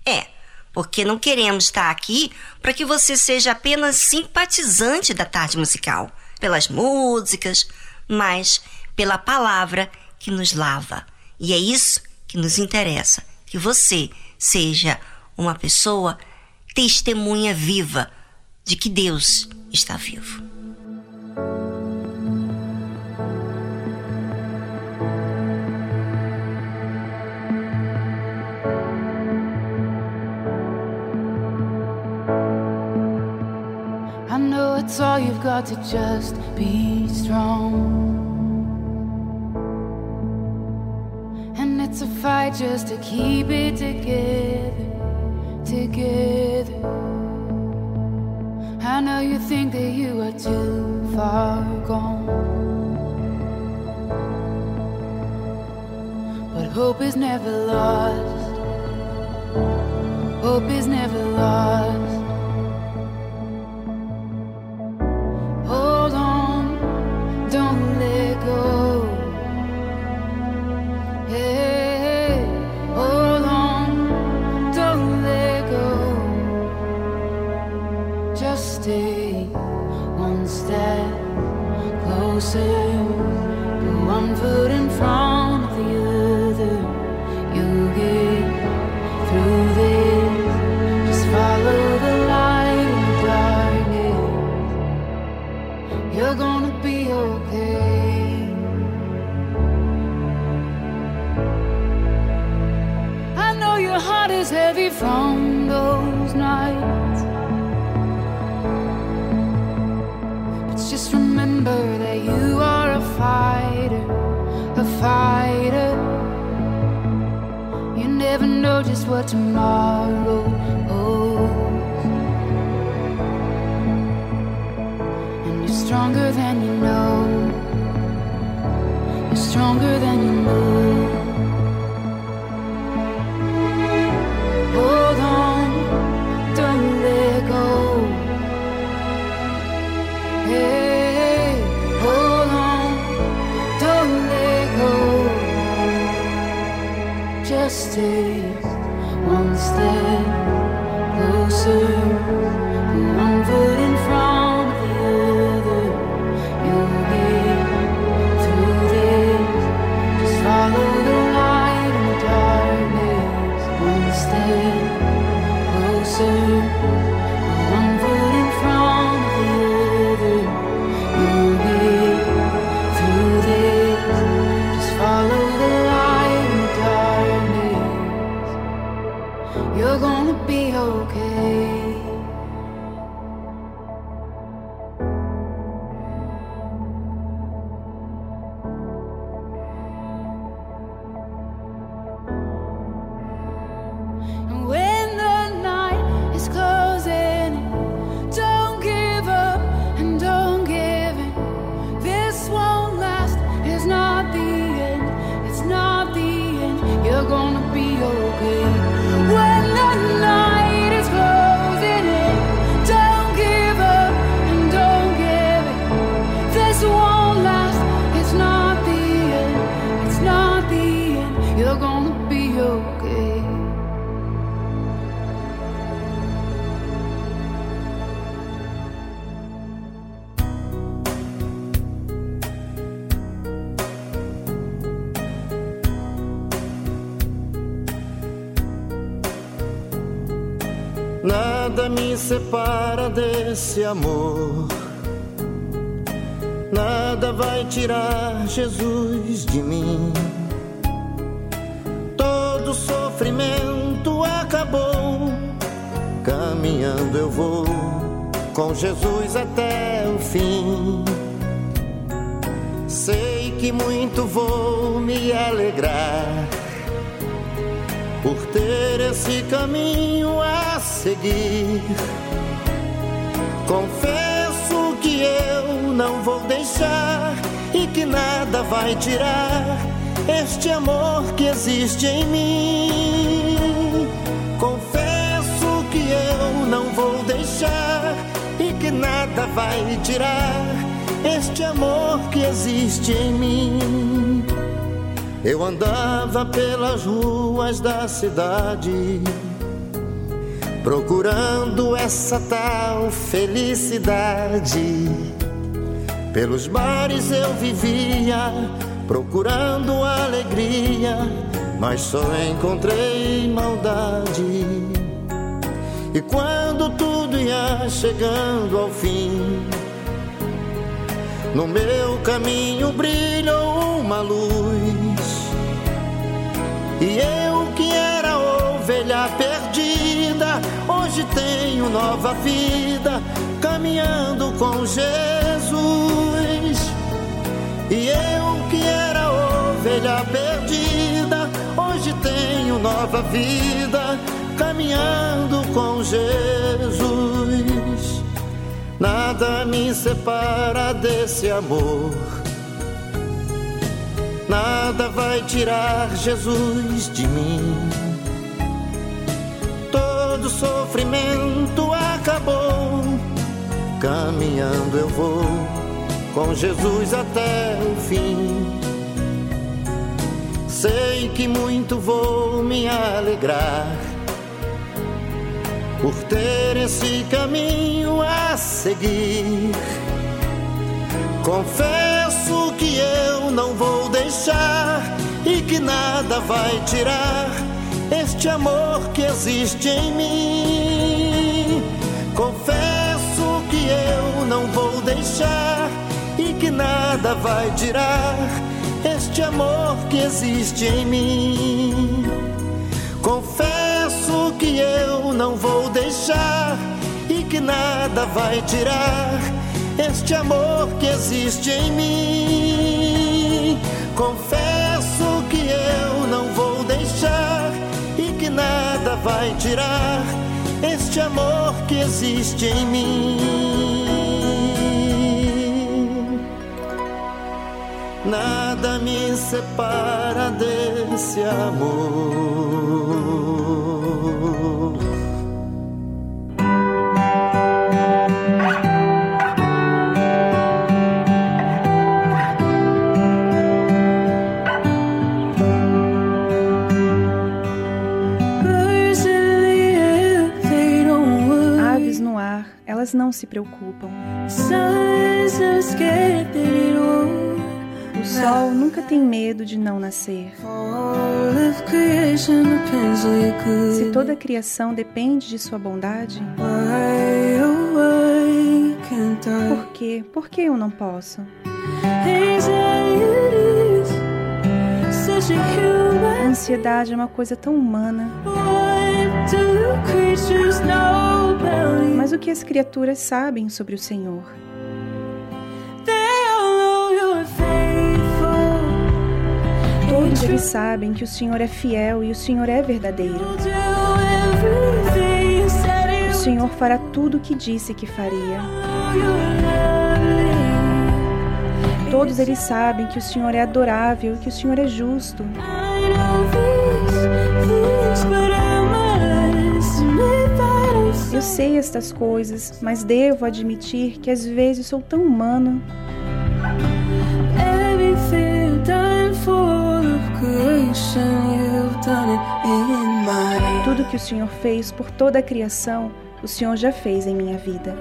É, 0.04 0.26
porque 0.72 1.04
não 1.04 1.16
queremos 1.16 1.66
estar 1.66 1.90
aqui 1.90 2.32
para 2.60 2.74
que 2.74 2.84
você 2.84 3.16
seja 3.16 3.52
apenas 3.52 3.96
simpatizante 3.96 5.14
da 5.14 5.24
tarde 5.24 5.56
musical, 5.56 6.10
pelas 6.44 6.68
músicas, 6.68 7.66
mas 8.06 8.60
pela 8.94 9.16
palavra 9.16 9.90
que 10.18 10.30
nos 10.30 10.52
lava. 10.52 11.06
E 11.40 11.54
é 11.54 11.56
isso 11.56 12.02
que 12.28 12.36
nos 12.36 12.58
interessa, 12.58 13.24
que 13.46 13.56
você 13.56 14.10
seja 14.38 15.00
uma 15.38 15.54
pessoa 15.54 16.18
testemunha 16.74 17.54
viva 17.54 18.10
de 18.62 18.76
que 18.76 18.90
Deus 18.90 19.48
está 19.72 19.96
vivo. 19.96 20.42
Know 34.64 34.76
it's 34.76 34.98
all 34.98 35.18
you've 35.18 35.42
got 35.42 35.66
to 35.66 35.76
just 35.96 36.34
be 36.56 37.06
strong. 37.08 37.74
And 41.58 41.82
it's 41.82 42.00
a 42.00 42.06
fight 42.06 42.54
just 42.54 42.88
to 42.88 42.96
keep 42.98 43.48
it 43.50 43.76
together, 43.76 44.88
together. 45.66 46.80
I 48.80 49.02
know 49.02 49.20
you 49.20 49.38
think 49.38 49.72
that 49.72 49.90
you 50.00 50.22
are 50.22 50.36
too 50.48 51.12
far 51.14 51.62
gone. 51.90 52.24
But 56.54 56.68
hope 56.78 57.02
is 57.02 57.16
never 57.16 57.52
lost. 57.74 58.46
Hope 60.42 60.70
is 60.78 60.86
never 60.86 61.22
lost. 61.42 62.13
Hold 65.74 66.14
on, 66.14 66.62
don't 67.50 67.84
let 67.98 68.34
go. 68.46 68.62
Hey, 71.32 72.46
hold 72.98 73.44
on, 73.66 73.88
don't 74.78 75.10
let 75.28 75.60
go. 75.76 75.88
Just 78.40 78.82
stay 78.82 79.48
one 80.26 80.46
step 80.46 81.12
closer. 82.04 82.83
From 105.04 105.66
those 105.66 106.32
nights. 106.34 107.20
But 110.66 110.78
just 110.92 111.12
remember 111.12 111.78
that 112.04 112.18
you 112.30 112.44
are 112.74 112.90
a 112.92 113.04
fighter, 113.20 114.04
a 114.84 114.86
fighter. 115.02 115.92
You 117.98 118.08
never 118.26 118.46
know 118.46 118.82
just 118.82 119.06
what 119.06 119.28
tomorrow 119.28 120.42
holds. 120.88 122.04
And 125.46 125.56
you're 125.62 125.78
stronger 125.84 126.28
than 126.32 126.56
you. 126.64 126.83
Desse 243.74 243.84
amor. 243.84 244.68
Nada 246.70 247.32
vai 247.32 247.64
tirar 247.64 248.46
Jesus 248.46 249.44
de 249.44 249.60
mim. 249.60 250.12
Todo 252.16 252.72
sofrimento 252.72 254.22
acabou. 254.22 255.28
Caminhando 256.22 257.18
eu 257.18 257.28
vou 257.28 257.64
com 258.54 258.72
Jesus 258.74 259.34
até 259.34 260.04
o 260.06 260.18
fim. 260.20 261.04
Sei 262.86 263.54
que 263.58 263.72
muito 263.72 264.24
vou 264.24 265.00
me 265.00 265.32
alegrar 265.32 266.48
por 268.22 268.36
ter 268.52 269.00
esse 269.10 269.42
caminho 269.50 270.40
a 270.40 270.78
seguir. 270.78 271.82
Confesso 273.74 274.96
que 275.02 275.22
eu 275.22 275.92
não 275.92 276.22
vou 276.22 276.38
deixar 276.42 277.34
e 277.74 277.88
que 277.88 278.04
nada 278.04 278.62
vai 278.62 278.94
tirar 278.94 279.76
este 280.28 280.70
amor 280.70 281.24
que 281.36 281.46
existe 281.46 282.06
em 282.06 282.24
mim. 282.26 284.08
Confesso 284.60 285.84
que 285.90 285.98
eu 285.98 286.66
não 286.68 286.84
vou 286.92 287.24
deixar 287.24 288.14
e 288.60 288.72
que 288.74 288.92
nada 288.92 289.44
vai 289.46 289.98
tirar 290.04 290.66
este 291.24 291.64
amor 291.64 292.20
que 292.30 292.44
existe 292.44 293.10
em 293.10 293.32
mim. 293.32 294.44
Eu 295.44 295.64
andava 295.64 296.46
pelas 296.46 297.04
ruas 297.04 297.80
da 297.80 298.06
cidade, 298.06 299.20
procurando 300.84 301.96
essa 301.96 302.38
tal 302.38 303.10
felicidade. 303.10 305.08
Pelos 306.34 306.66
bares 306.68 307.30
eu 307.30 307.54
vivia, 307.54 308.52
procurando 309.08 310.04
alegria, 310.04 311.16
mas 311.80 312.02
só 312.02 312.22
encontrei 312.50 313.48
maldade. 313.48 314.66
E 316.12 316.20
quando 316.20 316.90
tudo 316.90 317.40
ia 317.40 317.88
chegando 317.88 318.78
ao 318.78 318.90
fim, 318.90 319.66
no 321.54 321.66
meu 321.66 322.18
caminho 322.22 322.92
brilhou 322.92 324.00
uma 324.00 324.20
luz. 324.20 325.48
E 327.00 327.18
eu 327.18 327.72
que 327.74 327.90
era 327.90 328.36
ovelha 328.38 329.28
perdida, 329.38 329.83
hoje 331.14 331.24
tenho 331.32 331.88
nova 331.88 332.34
vida, 332.34 333.22
caminhando 333.62 334.52
com 334.58 334.84
Jesus. 334.84 335.70
E 337.88 338.08
eu 338.08 338.68
que 338.68 338.82
era 338.82 339.30
ovelha 339.30 340.24
perdida, 340.24 341.48
hoje 341.76 342.12
tenho 342.14 342.80
nova 342.80 343.22
vida, 343.22 344.18
caminhando 344.58 345.62
com 345.72 346.02
Jesus. 346.02 347.04
Nada 348.98 349.64
me 349.64 349.94
separa 349.94 350.92
desse 350.94 351.48
amor. 351.48 352.12
Nada 354.48 355.08
vai 355.10 355.42
tirar 355.42 356.10
Jesus 356.16 357.08
de 357.12 357.24
mim. 357.28 358.03
Todo 360.44 360.50
sofrimento 360.50 361.90
acabou. 361.94 363.02
Caminhando 363.98 364.98
eu 364.98 365.08
vou 365.08 365.42
com 366.34 366.54
Jesus 366.54 367.14
até 367.14 367.78
o 367.80 367.96
fim. 368.02 368.78
Sei 370.68 371.30
que 371.30 371.48
muito 371.48 371.98
vou 371.98 372.62
me 372.62 372.86
alegrar 372.86 373.86
por 376.02 376.12
ter 376.24 376.76
esse 376.76 377.24
caminho 377.30 378.20
a 378.20 378.54
seguir. 378.58 379.72
Confesso 381.42 382.74
que 382.76 382.98
eu 382.98 383.50
não 383.50 383.72
vou 383.72 384.10
deixar 384.10 385.00
e 385.46 385.62
que 385.62 385.78
nada 385.78 386.38
vai 386.40 386.84
tirar 386.84 387.73
este 388.22 388.48
amor 388.48 389.00
que 389.12 389.22
existe 389.22 389.88
em 389.88 390.12
mim. 390.12 391.82
Confesso 392.34 393.62
que 393.70 393.88
eu 393.88 394.46
não 394.46 394.66
vou 394.68 395.00
deixar 395.02 395.90
e 396.38 396.52
que 396.54 396.70
nada 396.70 397.34
vai 397.34 397.70
tirar 397.72 398.36
este 399.04 399.42
amor 399.42 399.96
que 400.08 400.18
existe 400.18 400.84
em 400.86 401.06
mim. 401.06 402.24
Confesso 403.22 404.52
que 404.58 404.78
eu 404.78 405.32
não 405.32 405.56
vou 405.56 405.88
deixar 405.90 406.76
e 407.28 407.42
que 407.44 407.60
nada 407.60 408.26
vai 408.26 408.62
tirar 408.62 409.40
este 409.98 410.34
amor 410.34 410.88
que 411.00 411.06
existe 411.06 411.70
em 411.70 411.90
mim. 411.92 413.78
Confesso 414.14 415.42
que 415.50 415.68
eu 415.68 416.26
não 416.28 416.52
vou 416.52 416.84
deixar 416.84 417.73
nada 418.54 419.16
vai 419.16 419.54
tirar 419.56 420.22
este 420.82 421.20
amor 421.20 421.74
que 421.86 421.96
existe 422.00 422.66
em 422.66 422.86
mim. 422.86 423.36
Nada 428.24 428.98
me 429.00 429.36
separa 429.36 430.50
desse 430.50 431.40
amor. 431.40 432.64
Elas 453.04 453.12
não 453.12 453.30
se 453.30 453.46
preocupam. 453.46 454.08
O 458.18 458.24
sol 458.24 458.70
nunca 458.70 459.02
tem 459.02 459.20
medo 459.20 459.66
de 459.66 459.78
não 459.78 460.00
nascer. 460.00 460.54
Se 463.92 464.10
toda 464.10 464.32
a 464.32 464.36
criação 464.36 464.94
depende 464.94 465.48
de 465.48 465.58
sua 465.58 465.78
bondade, 465.78 466.42
por 469.68 469.86
quê? 469.92 470.24
Por 470.32 470.48
que 470.48 470.62
eu 470.62 470.76
não 470.76 470.90
posso? 470.90 471.42
A 476.40 476.46
ansiedade 476.46 477.12
é 477.12 477.16
uma 477.16 477.28
coisa 477.28 477.54
tão 477.54 477.74
humana. 477.74 478.30
Mas 482.16 482.32
o 482.32 482.38
que 482.38 482.50
as 482.50 482.62
criaturas 482.62 483.18
sabem 483.18 483.68
sobre 483.68 483.94
o 483.94 483.98
Senhor? 483.98 484.42
Todos 490.08 490.42
eles 490.42 490.62
sabem 490.62 491.12
que 491.12 491.22
o 491.22 491.26
Senhor 491.26 491.60
é 491.60 491.66
fiel 491.66 492.24
e 492.24 492.30
o 492.30 492.34
Senhor 492.34 492.68
é 492.68 492.80
verdadeiro. 492.82 493.44
O 496.30 496.34
Senhor 496.34 496.68
fará 496.70 496.98
tudo 496.98 497.36
o 497.36 497.40
que 497.40 497.54
disse 497.54 497.92
que 497.94 498.06
faria. 498.06 498.60
Todos 502.10 502.38
eles 502.38 502.58
sabem 502.58 503.06
que 503.08 503.18
o 503.18 503.22
Senhor 503.22 503.54
é 503.54 503.62
adorável 503.62 504.34
e 504.34 504.38
que 504.38 504.48
o 504.48 504.52
Senhor 504.52 504.78
é 504.78 504.86
justo. 504.86 505.44
Eu 511.34 511.42
sei 511.42 511.76
estas 511.76 512.12
coisas, 512.12 512.78
mas 512.80 513.02
devo 513.02 513.44
admitir 513.44 514.20
que 514.20 514.30
às 514.30 514.46
vezes 514.46 514.86
sou 514.86 515.02
tão 515.02 515.20
humano. 515.20 515.82
Tudo 523.82 524.04
que 524.08 524.14
o 524.14 524.18
Senhor 524.18 524.48
fez 524.62 524.92
por 524.92 525.10
toda 525.10 525.40
a 525.40 525.42
criação, 525.42 526.12
o 526.40 526.46
Senhor 526.46 526.76
já 526.76 526.92
fez 526.92 527.26
em 527.26 527.34
minha 527.34 527.58
vida. 527.58 527.96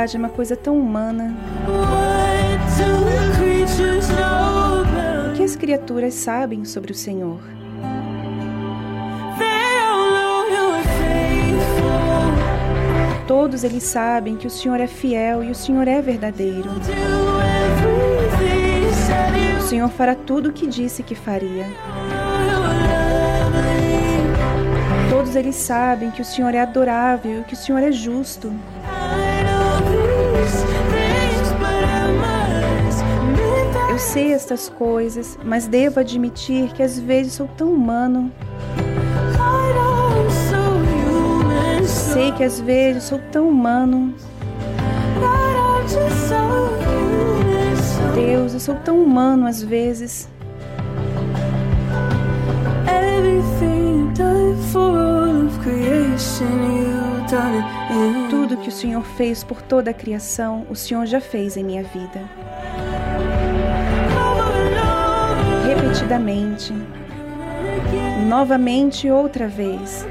Verdade 0.00 0.16
é 0.16 0.18
uma 0.18 0.30
coisa 0.30 0.56
tão 0.56 0.78
humana. 0.78 1.36
O 5.28 5.36
que 5.36 5.42
as 5.42 5.56
criaturas 5.56 6.14
sabem 6.14 6.64
sobre 6.64 6.92
o 6.92 6.94
Senhor? 6.94 7.40
Todos 13.26 13.62
eles 13.62 13.82
sabem 13.82 14.36
que 14.36 14.46
o 14.46 14.50
Senhor 14.50 14.80
é 14.80 14.86
fiel 14.86 15.44
e 15.44 15.50
o 15.50 15.54
Senhor 15.54 15.86
é 15.86 16.00
verdadeiro. 16.00 16.70
O 19.58 19.62
Senhor 19.62 19.88
fará 19.90 20.14
tudo 20.14 20.48
o 20.48 20.52
que 20.52 20.66
disse 20.66 21.02
que 21.02 21.14
faria. 21.14 21.66
Todos 25.10 25.36
eles 25.36 25.56
sabem 25.56 26.10
que 26.10 26.22
o 26.22 26.24
Senhor 26.24 26.54
é 26.54 26.60
adorável 26.60 27.40
e 27.40 27.44
que 27.44 27.54
o 27.54 27.56
Senhor 27.56 27.82
é 27.82 27.92
justo. 27.92 28.50
Eu 33.88 33.98
sei 33.98 34.32
estas 34.32 34.68
coisas, 34.68 35.38
mas 35.44 35.66
devo 35.66 36.00
admitir 36.00 36.72
que 36.72 36.82
às 36.82 36.98
vezes 36.98 37.34
sou 37.34 37.48
tão 37.48 37.72
humano. 37.72 38.32
Sei 41.84 42.32
que 42.32 42.44
às 42.44 42.60
vezes 42.60 43.04
sou 43.04 43.18
tão 43.30 43.48
humano. 43.48 44.14
Deus, 48.14 48.54
eu 48.54 48.60
sou 48.60 48.74
tão 48.76 49.02
humano 49.02 49.46
às 49.46 49.62
vezes. 49.62 50.28
Tudo 58.28 58.56
que 58.56 58.68
o 58.68 58.72
Senhor 58.72 59.02
fez 59.02 59.42
por 59.42 59.60
toda 59.62 59.90
a 59.90 59.94
criação, 59.94 60.66
o 60.70 60.76
Senhor 60.76 61.06
já 61.06 61.20
fez 61.20 61.56
em 61.56 61.64
minha 61.64 61.82
vida. 61.82 62.20
Repetidamente, 65.66 66.72
novamente 68.28 69.10
outra 69.10 69.48
vez. 69.48 70.06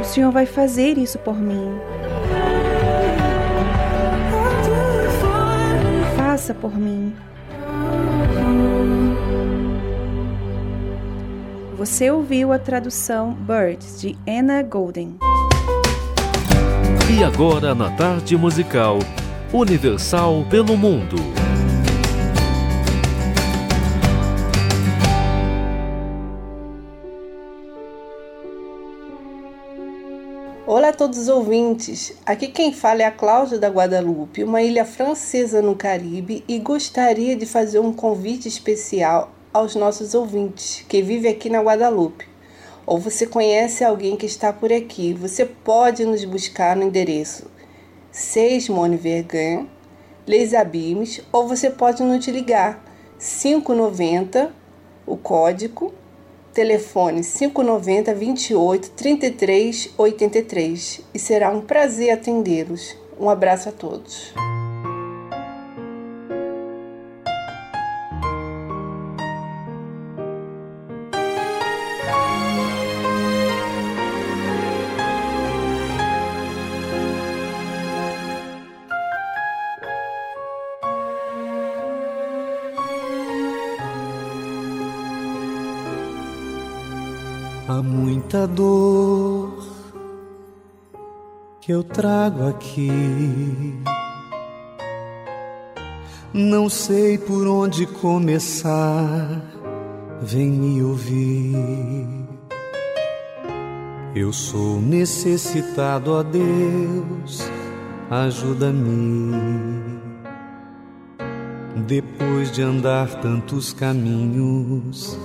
O 0.00 0.04
Senhor 0.04 0.30
vai 0.30 0.46
fazer 0.46 0.98
isso 0.98 1.18
por 1.18 1.36
mim. 1.36 1.78
Faça 6.16 6.54
por 6.54 6.76
mim. 6.76 7.14
Você 11.76 12.10
ouviu 12.10 12.52
a 12.52 12.58
tradução 12.58 13.32
Birds 13.32 14.00
de 14.00 14.14
Anna 14.28 14.62
Golden. 14.62 15.16
E 17.12 17.24
agora 17.24 17.74
na 17.74 17.90
tarde 17.96 18.36
musical 18.36 19.00
Universal 19.52 20.46
pelo 20.48 20.76
Mundo. 20.76 21.16
Olá 30.64 30.90
a 30.90 30.92
todos 30.92 31.18
os 31.18 31.28
ouvintes. 31.28 32.16
Aqui 32.24 32.46
quem 32.46 32.72
fala 32.72 33.02
é 33.02 33.06
a 33.06 33.10
Cláudia 33.10 33.58
da 33.58 33.68
Guadalupe, 33.68 34.44
uma 34.44 34.62
ilha 34.62 34.84
francesa 34.84 35.60
no 35.60 35.74
Caribe, 35.74 36.44
e 36.46 36.60
gostaria 36.60 37.34
de 37.34 37.44
fazer 37.44 37.80
um 37.80 37.92
convite 37.92 38.46
especial 38.46 39.32
aos 39.52 39.74
nossos 39.74 40.14
ouvintes 40.14 40.84
que 40.88 41.02
vivem 41.02 41.32
aqui 41.32 41.50
na 41.50 41.60
Guadalupe. 41.60 42.30
Ou 42.90 42.98
você 42.98 43.24
conhece 43.24 43.84
alguém 43.84 44.16
que 44.16 44.26
está 44.26 44.52
por 44.52 44.72
aqui, 44.72 45.14
você 45.14 45.46
pode 45.46 46.04
nos 46.04 46.24
buscar 46.24 46.74
no 46.74 46.82
endereço 46.82 47.48
6 48.10 48.66
Vergan, 48.98 49.68
Les 50.26 50.50
ou 51.30 51.46
você 51.46 51.70
pode 51.70 52.02
nos 52.02 52.26
ligar 52.26 52.84
590, 53.16 54.52
o 55.06 55.16
código 55.16 55.94
telefone 56.52 57.22
590 57.22 58.12
28 58.12 58.90
33 58.90 59.90
83 59.96 61.00
e 61.14 61.18
será 61.20 61.50
um 61.50 61.60
prazer 61.60 62.10
atendê-los. 62.10 62.96
Um 63.20 63.30
abraço 63.30 63.68
a 63.68 63.72
todos. 63.72 64.34
Muita 88.32 88.46
dor 88.46 89.66
que 91.60 91.72
eu 91.72 91.82
trago 91.82 92.46
aqui. 92.46 92.88
Não 96.32 96.68
sei 96.68 97.18
por 97.18 97.48
onde 97.48 97.86
começar, 97.86 99.42
vem 100.22 100.48
me 100.48 100.80
ouvir. 100.80 102.06
Eu 104.14 104.32
sou 104.32 104.80
necessitado 104.80 106.14
a 106.14 106.22
Deus, 106.22 107.50
ajuda-me. 108.08 109.32
Depois 111.84 112.52
de 112.52 112.62
andar 112.62 113.08
tantos 113.20 113.72
caminhos, 113.72 115.18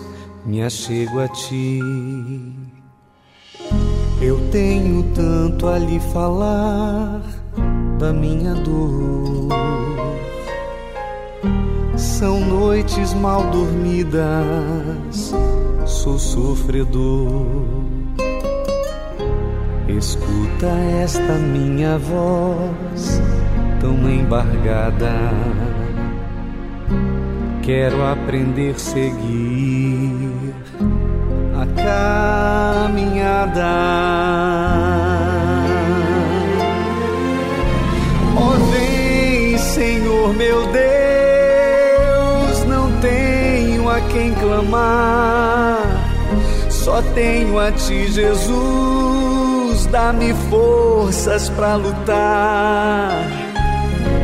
me 0.43 0.63
achego 0.63 1.19
a 1.19 1.27
ti. 1.27 2.64
Eu 4.21 4.39
tenho 4.49 5.03
tanto 5.13 5.67
a 5.67 5.77
lhe 5.77 5.99
falar 5.99 7.21
da 7.99 8.13
minha 8.13 8.53
dor. 8.53 9.49
São 11.95 12.39
noites 12.39 13.13
mal 13.13 13.43
dormidas, 13.51 15.33
sou 15.85 16.17
sofredor. 16.17 17.45
Escuta 19.87 20.67
esta 21.01 21.33
minha 21.33 21.97
voz 21.97 23.21
tão 23.79 24.09
embargada. 24.09 25.11
Quero 27.61 28.03
aprender 28.03 28.75
a 28.75 28.79
seguir 28.79 30.24
caminhada. 31.75 33.63
Ó 38.35 38.39
oh, 38.39 38.57
vem, 38.71 39.57
Senhor 39.57 40.33
meu 40.33 40.67
Deus, 40.67 42.63
não 42.65 42.91
tenho 42.99 43.89
a 43.89 44.01
quem 44.01 44.33
clamar, 44.33 45.79
só 46.69 47.01
tenho 47.13 47.57
a 47.59 47.71
Ti, 47.71 48.07
Jesus, 48.11 49.85
dá-me 49.87 50.33
forças 50.49 51.49
para 51.49 51.75
lutar. 51.75 53.11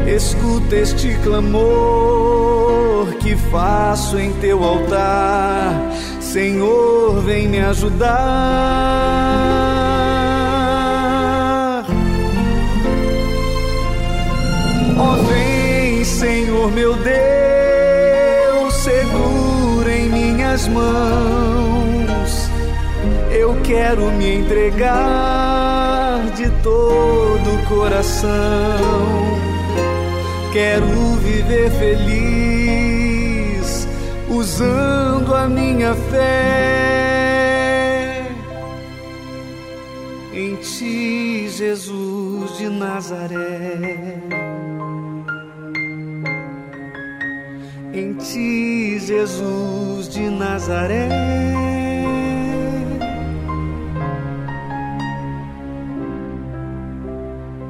Escuta 0.08 0.76
este 0.76 1.16
clamor 1.24 3.14
que 3.22 3.36
faço 3.36 4.20
em 4.20 4.34
teu 4.34 4.64
altar. 4.64 5.74
Senhor, 6.32 7.22
vem 7.24 7.50
me 7.50 7.60
ajudar. 7.60 8.16
Oh, 14.98 15.24
vem, 15.28 16.06
Senhor 16.06 16.72
meu 16.72 16.96
Deus, 16.96 17.14
segura 18.76 19.92
em 19.92 20.08
minhas 20.08 20.70
mãos. 20.70 22.50
Eu 23.30 23.58
quero 23.62 24.10
me 24.12 24.36
entregar 24.36 26.22
de 26.38 26.50
todo 26.64 27.56
o 27.56 27.66
coração 27.68 28.30
Quero 30.54 30.86
viver 31.22 31.70
feliz 31.72 32.61
usando 34.52 35.34
a 35.34 35.48
minha 35.48 35.96
fé 36.12 37.42
em 40.34 40.58
Ti, 40.58 41.48
Jesus 41.50 42.58
de 42.58 42.68
Nazaré. 42.70 44.20
Em 47.94 48.14
Ti, 48.16 49.00
Jesus 49.00 50.10
de 50.10 50.30
Nazaré. 50.30 51.08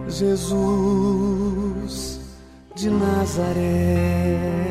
Jesus 0.07 2.19
de 2.75 2.89
Nazaré. 2.89 4.70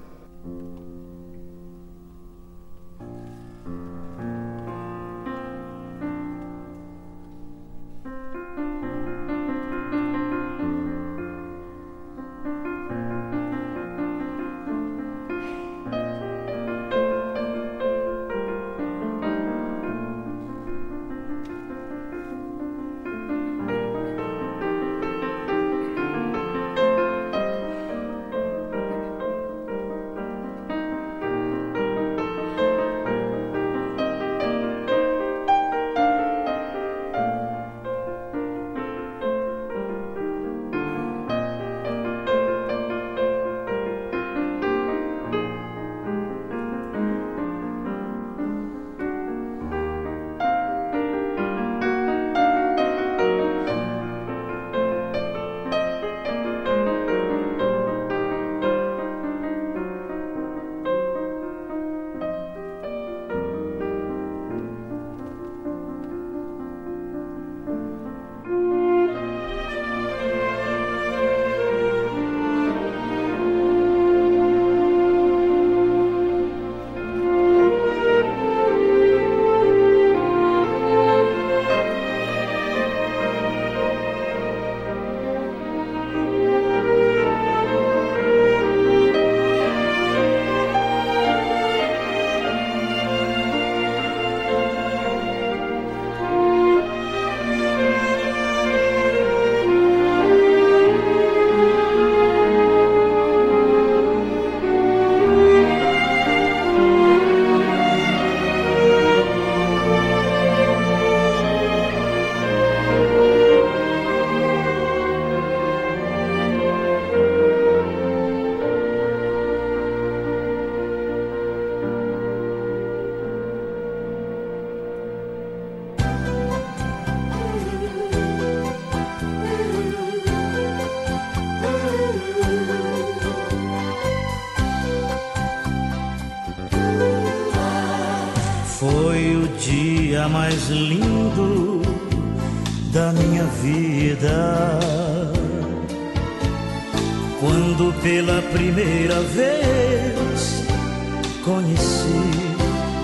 Conheci 151.43 152.31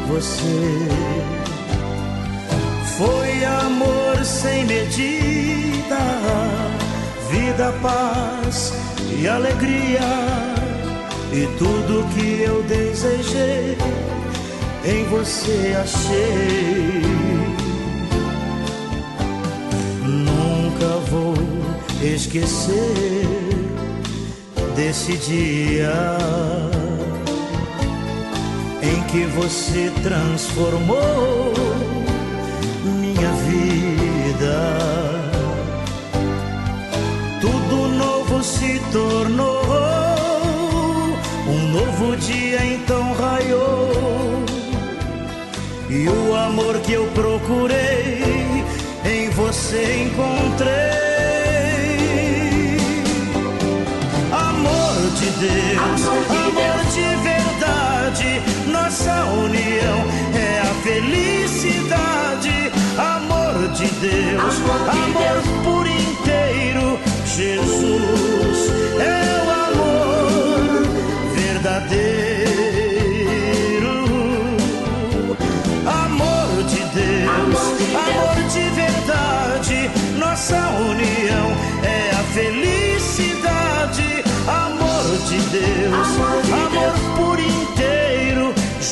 você. 0.07 0.87
Foi 2.97 3.45
amor 3.45 4.23
sem 4.23 4.65
medida, 4.65 5.97
vida, 7.29 7.73
paz 7.81 8.73
e 9.19 9.27
alegria. 9.27 9.99
E 11.31 11.45
tudo 11.57 12.07
que 12.15 12.41
eu 12.41 12.63
desejei 12.63 13.77
em 14.85 15.03
você 15.05 15.75
achei. 15.79 17.01
Nunca 20.03 20.87
vou 21.09 21.35
esquecer 22.01 23.27
desse 24.75 25.17
dia 25.17 26.76
em 28.87 29.01
que 29.03 29.25
você 29.25 29.91
transformou 30.01 31.53
minha 32.85 33.31
vida. 33.49 34.57
Tudo 37.41 37.87
novo 37.89 38.43
se 38.43 38.79
tornou, 38.91 39.61
um 41.47 41.67
novo 41.69 42.15
dia 42.17 42.65
então 42.65 43.13
raiou. 43.13 44.45
E 45.89 46.07
o 46.07 46.35
amor 46.35 46.79
que 46.79 46.93
eu 46.93 47.05
procurei 47.07 48.63
em 49.05 49.29
você 49.31 50.03
encontrei. 50.03 50.97
Amor 54.31 54.95
de 55.17 55.29
Deus, 55.39 56.01
amor 56.29 56.79
de 56.93 57.07
verdade, 57.23 58.41
nossa 58.87 59.25
união 59.25 59.99
é 60.33 60.61
a 60.61 60.73
felicidade. 60.81 62.71
Amor 62.97 63.67
de 63.73 63.85
Deus, 63.99 64.55
amor 64.87 65.43
por 65.65 65.85
inteiro, 65.85 66.97
Jesus 67.25 68.71
é 68.97 69.43
o 69.43 69.49
amor 69.67 70.87
verdadeiro. 71.35 72.47
Amor 75.85 76.63
de 76.63 76.79
Deus, 76.95 77.59
amor 77.93 78.37
de 78.53 78.65
verdade, 78.69 79.91
nossa 80.17 80.59
união 80.79 81.47
é 81.83 82.11
a 82.15 82.23
felicidade. 82.33 84.23
Amor 84.47 85.17
de 85.27 85.39
Deus, 85.49 85.93
amor 85.93 86.41
por 86.41 86.57
inteiro, 86.57 86.96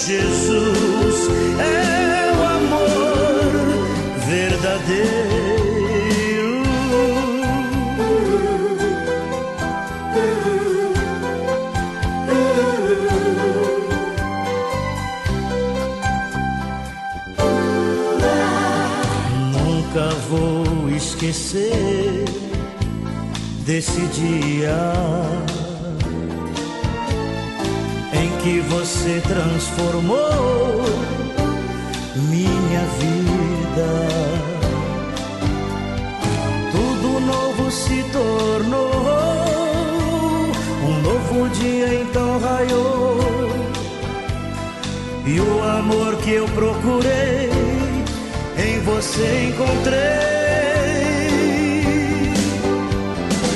Jesus 0.05 1.29
é 1.59 2.31
o 2.31 2.43
amor 2.43 3.51
verdadeiro. 4.27 5.25
Nunca 19.53 20.09
vou 20.29 20.87
esquecer 20.91 22.25
desse 23.65 24.01
dia 24.09 25.54
você 28.69 29.21
transformou 29.27 30.83
minha 32.15 32.81
vida. 32.99 33.89
Tudo 36.71 37.19
novo 37.19 37.71
se 37.71 38.03
tornou, 38.11 38.91
um 40.83 41.01
novo 41.01 41.49
dia 41.49 42.01
então 42.01 42.39
raiou. 42.39 43.15
E 45.25 45.39
o 45.39 45.63
amor 45.63 46.15
que 46.17 46.31
eu 46.31 46.45
procurei, 46.49 47.49
em 48.57 48.79
você 48.81 49.49
encontrei. 49.49 50.35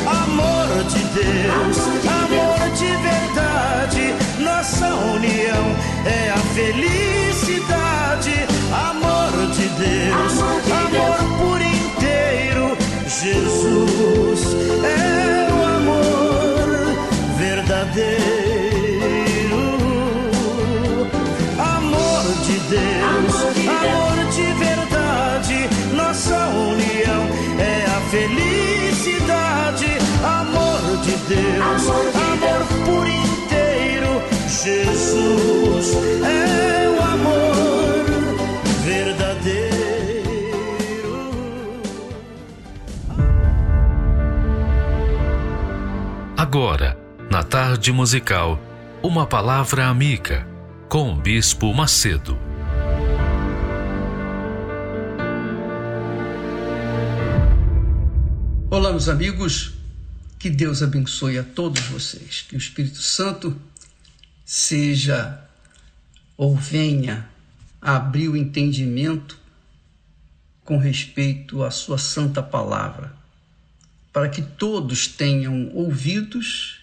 Amor 0.07 0.83
de 0.85 0.99
Deus, 1.13 1.77
amor 2.07 2.59
de 2.75 2.87
verdade, 3.07 4.18
nossa 4.59 4.93
união 4.93 5.73
é 6.05 6.31
a 6.31 6.37
felicidade. 6.53 8.33
Amor 8.73 9.31
de 9.53 9.69
Deus, 9.69 10.33
amor 10.83 11.17
por 11.39 11.61
inteiro, 11.61 12.77
Jesus 13.07 14.41
é 14.83 15.47
o 15.49 15.63
amor 15.77 16.67
verdadeiro. 17.37 18.49
Deus, 22.69 23.35
amor 23.67 24.17
de 24.31 24.47
verdade, 24.63 25.69
nossa 25.95 26.37
união 26.49 27.21
é 27.57 27.85
a 27.85 27.99
felicidade. 28.11 29.87
Amor 30.23 30.97
de 31.01 31.13
Deus, 31.33 31.89
amor 31.89 32.61
por 32.85 33.07
inteiro, 33.07 33.28
Jesus 34.61 35.93
é 36.21 36.89
o 36.89 37.01
amor 37.01 38.05
verdadeiro. 38.83 39.79
Agora, 46.35 46.97
na 47.31 47.41
tarde 47.41 47.93
musical, 47.93 48.59
uma 49.01 49.25
palavra 49.25 49.85
amiga 49.87 50.45
com 50.89 51.13
o 51.13 51.15
Bispo 51.15 51.73
Macedo. 51.73 52.37
Olá, 58.69 58.89
meus 58.89 59.07
amigos, 59.07 59.71
que 60.37 60.49
Deus 60.49 60.83
abençoe 60.83 61.37
a 61.37 61.43
todos 61.43 61.81
vocês, 61.83 62.45
que 62.49 62.55
o 62.55 62.57
Espírito 62.57 63.01
Santo 63.01 63.55
seja 64.51 65.47
ou 66.35 66.55
venha 66.55 67.29
abrir 67.79 68.29
o 68.29 68.35
entendimento 68.35 69.37
com 70.65 70.79
respeito 70.79 71.61
à 71.61 71.69
Sua 71.69 71.99
Santa 71.99 72.41
Palavra, 72.41 73.13
para 74.11 74.27
que 74.27 74.41
todos 74.41 75.05
tenham 75.07 75.69
ouvidos, 75.75 76.79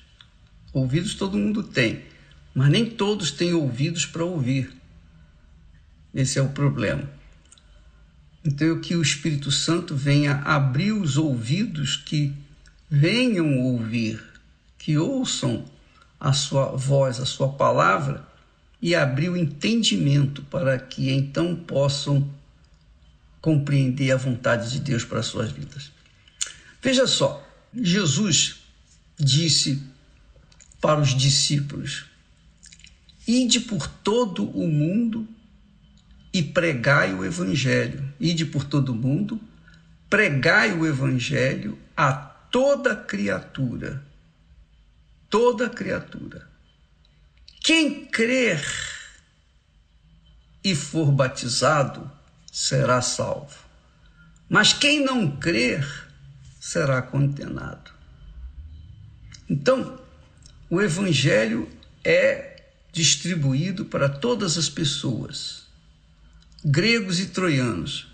ouvidos 0.73 1.17
todo 1.17 1.37
mundo 1.37 1.65
tem, 1.65 2.05
mas 2.55 2.71
nem 2.71 2.89
todos 2.89 3.33
têm 3.33 3.53
ouvidos 3.53 4.07
para 4.07 4.25
ouvir. 4.25 4.73
Esse 6.15 6.39
é 6.39 6.43
o 6.43 6.51
problema. 6.51 7.03
Então, 8.45 8.81
que 8.81 8.95
o 8.95 9.03
Espírito 9.03 9.51
Santo 9.51 9.97
venha 9.97 10.37
abrir 10.45 10.93
os 10.93 11.17
ouvidos 11.17 11.97
que 11.97 12.33
venham 12.89 13.59
ouvir, 13.59 14.23
que 14.79 14.97
ouçam 14.97 15.65
a 16.19 16.33
sua 16.33 16.77
voz, 16.77 17.21
a 17.21 17.27
sua 17.27 17.49
palavra 17.49 18.27
e 18.81 18.95
abrir 18.95 19.29
o 19.29 19.37
entendimento 19.37 20.43
para 20.43 20.79
que 20.79 21.11
então 21.11 21.55
possam 21.55 22.31
compreender 23.41 24.11
a 24.13 24.17
vontade 24.17 24.71
de 24.71 24.81
Deus 24.81 25.05
para 25.05 25.21
as 25.21 25.27
suas 25.27 25.51
vidas. 25.51 25.93
Veja 26.83 27.07
só, 27.07 27.47
Jesus 27.75 28.57
disse 29.19 29.83
para 30.81 31.01
os 31.01 31.15
discípulos: 31.15 32.07
Ide 33.27 33.61
por 33.61 33.87
todo 33.89 34.49
o 34.51 34.69
mundo 34.69 35.29
e 36.33 36.43
pregai 36.43 37.15
o 37.15 37.25
Evangelho. 37.25 38.05
Ide 38.21 38.45
por 38.45 38.65
todo 38.65 38.95
mundo, 38.95 39.41
pregai 40.09 40.73
o 40.73 40.87
Evangelho 40.87 41.79
a 41.97 42.13
toda 42.13 42.95
criatura. 42.95 44.05
Toda 45.29 45.69
criatura. 45.69 46.49
Quem 47.61 48.07
crer 48.07 48.65
e 50.63 50.75
for 50.75 51.11
batizado 51.11 52.11
será 52.51 53.03
salvo. 53.03 53.59
Mas 54.49 54.73
quem 54.73 55.05
não 55.05 55.37
crer 55.37 55.87
será 56.61 57.03
condenado. 57.03 57.91
Então, 59.49 60.01
o 60.71 60.81
Evangelho 60.81 61.69
é 62.05 62.65
distribuído 62.93 63.85
para 63.85 64.09
todas 64.09 64.57
as 64.57 64.69
pessoas 64.69 65.67
gregos 66.65 67.21
e 67.21 67.27
troianos, 67.27 68.09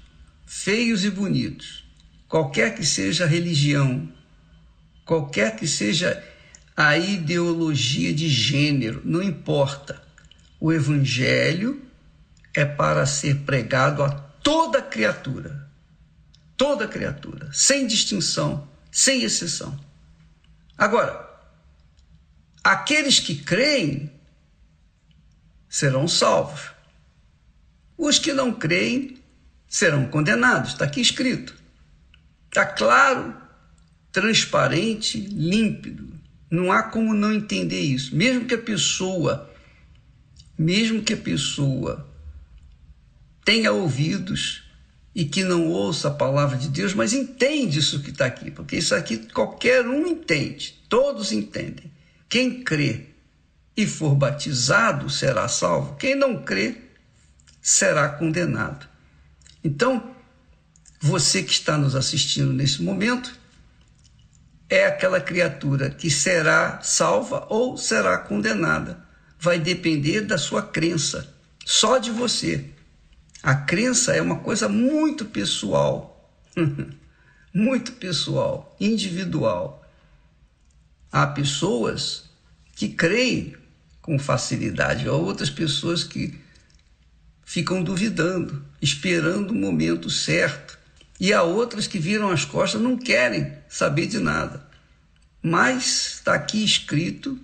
feios 0.45 1.05
e 1.05 1.11
bonitos, 1.11 1.85
qualquer 2.29 2.75
que 2.75 2.85
seja 2.85 3.25
a 3.25 3.27
religião, 3.27 4.13
qualquer 5.07 5.57
que 5.57 5.67
seja 5.67 6.23
a 6.77 6.97
ideologia 6.97 8.13
de 8.13 8.29
gênero, 8.29 9.03
não 9.05 9.23
importa. 9.23 10.03
O 10.59 10.73
evangelho 10.73 11.83
é 12.55 12.65
para 12.65 13.05
ser 13.07 13.41
pregado 13.41 14.03
a 14.03 14.11
toda 14.11 14.81
criatura. 14.81 15.69
Toda 16.57 16.87
criatura, 16.87 17.51
sem 17.53 17.87
distinção, 17.87 18.69
sem 18.91 19.23
exceção. 19.23 19.79
Agora, 20.79 21.29
aqueles 22.63 23.19
que 23.19 23.35
creem 23.35 24.13
serão 25.69 26.07
salvos. 26.07 26.71
Os 27.97 28.19
que 28.19 28.33
não 28.33 28.53
creem 28.53 29.19
serão 29.69 30.07
condenados, 30.07 30.73
está 30.73 30.85
aqui 30.85 31.01
escrito. 31.01 31.57
Está 32.47 32.67
claro, 32.67 33.35
transparente, 34.13 35.19
límpido. 35.19 36.12
Não 36.53 36.71
há 36.71 36.83
como 36.83 37.15
não 37.15 37.33
entender 37.33 37.81
isso. 37.81 38.15
Mesmo 38.15 38.45
que 38.45 38.53
a 38.53 38.59
pessoa, 38.59 39.51
mesmo 40.59 41.03
que 41.03 41.15
a 41.15 41.17
pessoa 41.17 42.07
tenha 43.43 43.73
ouvidos 43.73 44.63
e 45.15 45.25
que 45.25 45.43
não 45.43 45.69
ouça 45.69 46.09
a 46.09 46.15
palavra 46.15 46.59
de 46.59 46.69
Deus, 46.69 46.93
mas 46.93 47.15
entende 47.15 47.79
isso 47.79 48.03
que 48.03 48.11
está 48.11 48.27
aqui, 48.27 48.51
porque 48.51 48.77
isso 48.77 48.95
aqui 48.95 49.17
qualquer 49.33 49.89
um 49.89 50.07
entende, 50.07 50.79
todos 50.91 51.33
entendem. 51.33 51.91
Quem 52.29 52.63
crê 52.63 53.07
e 53.75 53.87
for 53.87 54.15
batizado 54.15 55.09
será 55.09 55.49
salvo. 55.49 55.97
Quem 55.97 56.15
não 56.15 56.43
crê 56.43 56.77
será 57.63 58.11
condenado. 58.11 58.87
Então, 59.65 60.15
você 61.01 61.43
que 61.43 61.53
está 61.53 61.79
nos 61.79 61.97
assistindo 61.97 62.53
nesse 62.53 62.83
momento 62.83 63.41
é 64.73 64.87
aquela 64.87 65.21
criatura 65.21 65.91
que 65.91 66.09
será 66.09 66.81
salva 66.81 67.47
ou 67.51 67.77
será 67.77 68.17
condenada. 68.17 69.05
Vai 69.39 69.59
depender 69.59 70.23
da 70.23 70.39
sua 70.39 70.63
crença, 70.63 71.31
só 71.63 71.99
de 71.99 72.11
você. 72.11 72.65
A 73.43 73.55
crença 73.55 74.15
é 74.15 74.23
uma 74.23 74.39
coisa 74.39 74.71
muito 74.71 75.27
pessoal, 75.27 76.35
muito 77.53 77.93
pessoal, 77.93 78.75
individual. 78.81 79.87
Há 81.11 81.27
pessoas 81.27 82.25
que 82.75 82.89
creem 82.89 83.55
com 84.01 84.19
facilidade, 84.19 85.07
há 85.07 85.13
outras 85.13 85.51
pessoas 85.51 86.03
que 86.03 86.41
ficam 87.45 87.83
duvidando, 87.83 88.65
esperando 88.81 89.51
o 89.51 89.55
momento 89.55 90.09
certo. 90.09 90.79
E 91.23 91.33
há 91.33 91.45
outras 91.45 91.87
que 91.87 92.01
viram 92.01 92.33
as 92.33 92.45
costas, 92.45 92.81
não 92.81 92.99
querem 92.99 93.53
saber 93.69 94.09
de 94.09 94.19
nada. 94.19 94.67
Mas 95.41 96.15
está 96.15 96.35
aqui 96.35 96.65
escrito, 96.65 97.39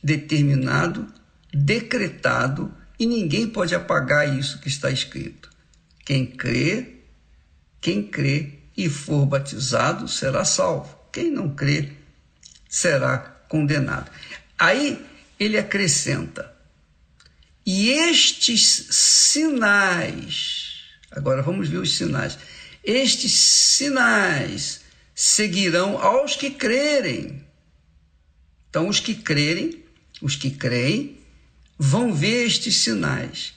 determinado, 0.00 1.12
decretado, 1.52 2.72
e 2.96 3.04
ninguém 3.04 3.48
pode 3.48 3.74
apagar 3.74 4.38
isso 4.38 4.60
que 4.60 4.68
está 4.68 4.88
escrito. 4.88 5.50
Quem 6.04 6.24
crê, 6.24 7.00
quem 7.80 8.04
crê 8.04 8.60
e 8.76 8.88
for 8.88 9.26
batizado 9.26 10.06
será 10.06 10.44
salvo. 10.44 10.96
Quem 11.10 11.28
não 11.28 11.52
crê 11.56 11.90
será 12.68 13.18
condenado. 13.48 14.12
Aí 14.56 15.04
ele 15.40 15.58
acrescenta: 15.58 16.54
e 17.66 17.88
estes 17.90 18.86
sinais, 18.90 20.82
agora 21.10 21.42
vamos 21.42 21.68
ver 21.68 21.78
os 21.78 21.96
sinais. 21.96 22.38
Estes 22.84 23.32
sinais 23.32 24.80
seguirão 25.14 25.98
aos 25.98 26.36
que 26.36 26.50
crerem. 26.50 27.44
Então, 28.68 28.88
os 28.88 29.00
que 29.00 29.14
crerem, 29.14 29.82
os 30.20 30.36
que 30.36 30.50
creem, 30.50 31.18
vão 31.78 32.12
ver 32.12 32.46
estes 32.46 32.76
sinais. 32.76 33.54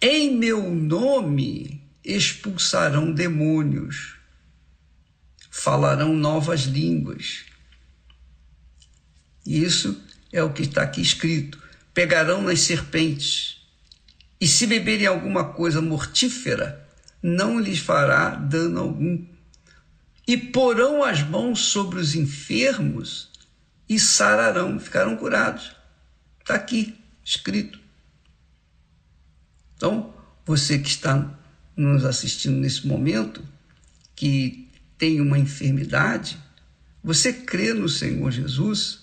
Em 0.00 0.36
meu 0.36 0.70
nome 0.70 1.82
expulsarão 2.04 3.12
demônios, 3.12 4.16
falarão 5.50 6.14
novas 6.14 6.62
línguas. 6.62 7.44
Isso 9.44 10.00
é 10.32 10.42
o 10.42 10.52
que 10.52 10.62
está 10.62 10.82
aqui 10.82 11.00
escrito 11.00 11.66
pegarão 11.96 12.42
nas 12.42 12.60
serpentes, 12.60 13.56
E 14.38 14.46
se 14.46 14.66
beberem 14.66 15.06
alguma 15.06 15.54
coisa 15.54 15.80
mortífera, 15.80 16.85
não 17.26 17.58
lhes 17.58 17.80
fará 17.80 18.36
dano 18.36 18.78
algum. 18.78 19.26
E 20.28 20.36
porão 20.36 21.02
as 21.02 21.22
mãos 21.22 21.60
sobre 21.60 21.98
os 21.98 22.14
enfermos 22.14 23.30
e 23.88 23.98
sararão, 23.98 24.78
ficarão 24.78 25.16
curados. 25.16 25.74
Está 26.40 26.54
aqui, 26.54 26.96
escrito. 27.24 27.80
Então, 29.74 30.14
você 30.44 30.78
que 30.78 30.88
está 30.88 31.36
nos 31.76 32.04
assistindo 32.04 32.58
nesse 32.58 32.86
momento, 32.86 33.44
que 34.14 34.68
tem 34.96 35.20
uma 35.20 35.38
enfermidade, 35.38 36.38
você 37.02 37.32
crê 37.32 37.74
no 37.74 37.88
Senhor 37.88 38.30
Jesus? 38.30 39.00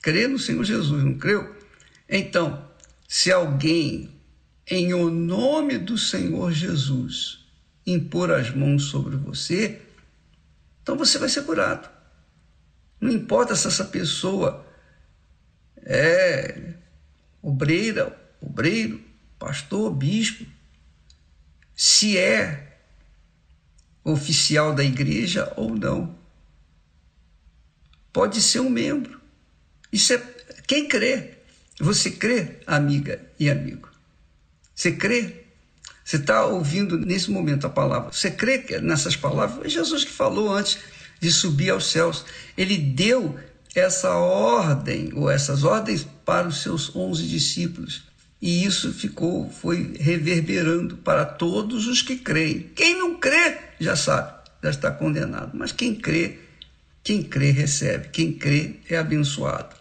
Crê 0.00 0.26
no 0.26 0.38
Senhor 0.38 0.64
Jesus, 0.64 1.04
não 1.04 1.18
creu? 1.18 1.54
Então, 2.08 2.66
se 3.06 3.30
alguém, 3.30 4.10
em 4.68 4.92
o 4.92 5.08
nome 5.08 5.78
do 5.78 5.96
Senhor 5.96 6.52
Jesus, 6.52 7.46
impor 7.86 8.32
as 8.32 8.50
mãos 8.50 8.84
sobre 8.84 9.16
você, 9.16 9.80
então 10.82 10.96
você 10.96 11.18
vai 11.18 11.28
ser 11.28 11.44
curado. 11.44 11.88
Não 13.00 13.10
importa 13.10 13.54
se 13.54 13.68
essa 13.68 13.84
pessoa 13.84 14.66
é 15.76 16.74
obreira, 17.40 18.18
obreiro, 18.40 19.00
pastor, 19.38 19.94
bispo, 19.94 20.44
se 21.74 22.18
é 22.18 22.80
oficial 24.02 24.74
da 24.74 24.82
igreja 24.82 25.52
ou 25.56 25.76
não. 25.76 26.18
Pode 28.12 28.40
ser 28.40 28.60
um 28.60 28.70
membro. 28.70 29.20
Isso 29.92 30.12
é 30.12 30.18
quem 30.66 30.88
crê. 30.88 31.38
Você 31.78 32.10
crê, 32.10 32.60
amiga 32.66 33.20
e 33.38 33.50
amigo? 33.50 33.95
Você 34.76 34.92
crê? 34.92 35.46
Você 36.04 36.16
está 36.16 36.44
ouvindo 36.44 36.98
nesse 36.98 37.30
momento 37.30 37.66
a 37.66 37.70
palavra. 37.70 38.12
Você 38.12 38.30
crê 38.30 38.62
nessas 38.82 39.16
palavras? 39.16 39.58
Foi 39.58 39.68
Jesus 39.70 40.04
que 40.04 40.12
falou 40.12 40.52
antes 40.52 40.78
de 41.18 41.32
subir 41.32 41.70
aos 41.70 41.90
céus. 41.90 42.26
Ele 42.56 42.76
deu 42.76 43.36
essa 43.74 44.14
ordem, 44.14 45.10
ou 45.14 45.30
essas 45.30 45.64
ordens, 45.64 46.06
para 46.24 46.46
os 46.46 46.62
seus 46.62 46.94
onze 46.94 47.26
discípulos. 47.26 48.04
E 48.40 48.64
isso 48.64 48.92
ficou, 48.92 49.50
foi 49.50 49.94
reverberando 49.98 50.98
para 50.98 51.24
todos 51.24 51.86
os 51.86 52.02
que 52.02 52.16
creem. 52.16 52.70
Quem 52.74 52.98
não 52.98 53.18
crê, 53.18 53.58
já 53.80 53.96
sabe, 53.96 54.32
já 54.62 54.70
está 54.70 54.90
condenado. 54.90 55.52
Mas 55.54 55.72
quem 55.72 55.94
crê, 55.94 56.38
quem 57.02 57.22
crê 57.22 57.50
recebe, 57.50 58.08
quem 58.08 58.32
crê 58.32 58.76
é 58.88 58.96
abençoado. 58.96 59.75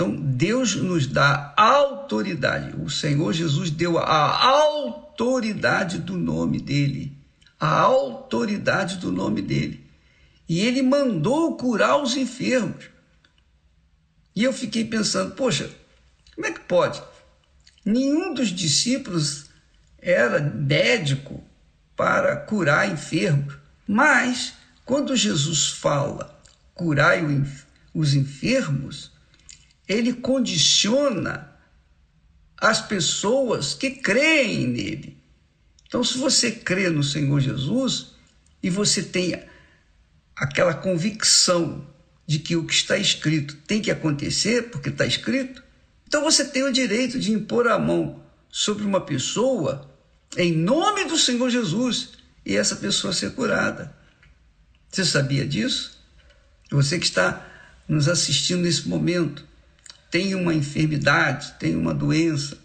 Então, 0.00 0.16
Deus 0.16 0.76
nos 0.76 1.06
dá 1.06 1.52
autoridade. 1.54 2.74
O 2.74 2.88
Senhor 2.88 3.34
Jesus 3.34 3.70
deu 3.70 3.98
a 3.98 4.46
autoridade 4.48 5.98
do 5.98 6.16
nome 6.16 6.58
dele. 6.58 7.14
A 7.60 7.80
autoridade 7.80 8.96
do 8.96 9.12
nome 9.12 9.42
dele. 9.42 9.84
E 10.48 10.60
ele 10.60 10.80
mandou 10.80 11.54
curar 11.54 12.02
os 12.02 12.16
enfermos. 12.16 12.86
E 14.34 14.42
eu 14.42 14.54
fiquei 14.54 14.86
pensando, 14.86 15.34
poxa, 15.34 15.70
como 16.34 16.46
é 16.46 16.50
que 16.50 16.60
pode? 16.60 17.02
Nenhum 17.84 18.32
dos 18.32 18.48
discípulos 18.48 19.50
era 19.98 20.40
médico 20.40 21.44
para 21.94 22.36
curar 22.36 22.90
enfermos, 22.90 23.54
mas 23.86 24.54
quando 24.86 25.14
Jesus 25.14 25.68
fala 25.68 26.40
curai 26.74 27.22
os 27.92 28.14
enfermos, 28.14 29.09
ele 29.90 30.12
condiciona 30.12 31.50
as 32.56 32.80
pessoas 32.80 33.74
que 33.74 33.90
creem 33.90 34.68
nele. 34.68 35.18
Então, 35.88 36.04
se 36.04 36.16
você 36.16 36.52
crê 36.52 36.88
no 36.88 37.02
Senhor 37.02 37.40
Jesus 37.40 38.12
e 38.62 38.70
você 38.70 39.02
tem 39.02 39.42
aquela 40.36 40.74
convicção 40.74 41.84
de 42.24 42.38
que 42.38 42.54
o 42.54 42.64
que 42.64 42.72
está 42.72 42.96
escrito 42.96 43.56
tem 43.66 43.82
que 43.82 43.90
acontecer, 43.90 44.70
porque 44.70 44.90
está 44.90 45.04
escrito, 45.04 45.60
então 46.06 46.22
você 46.22 46.44
tem 46.44 46.62
o 46.62 46.72
direito 46.72 47.18
de 47.18 47.32
impor 47.32 47.66
a 47.66 47.76
mão 47.76 48.22
sobre 48.48 48.84
uma 48.84 49.00
pessoa 49.00 49.90
em 50.36 50.52
nome 50.52 51.06
do 51.06 51.18
Senhor 51.18 51.50
Jesus 51.50 52.10
e 52.46 52.56
essa 52.56 52.76
pessoa 52.76 53.12
ser 53.12 53.32
curada. 53.32 53.92
Você 54.88 55.04
sabia 55.04 55.44
disso? 55.44 55.98
Você 56.70 56.96
que 56.96 57.06
está 57.06 57.44
nos 57.88 58.06
assistindo 58.06 58.62
nesse 58.62 58.88
momento, 58.88 59.49
tem 60.10 60.34
uma 60.34 60.54
enfermidade, 60.54 61.54
tem 61.58 61.76
uma 61.76 61.94
doença, 61.94 62.58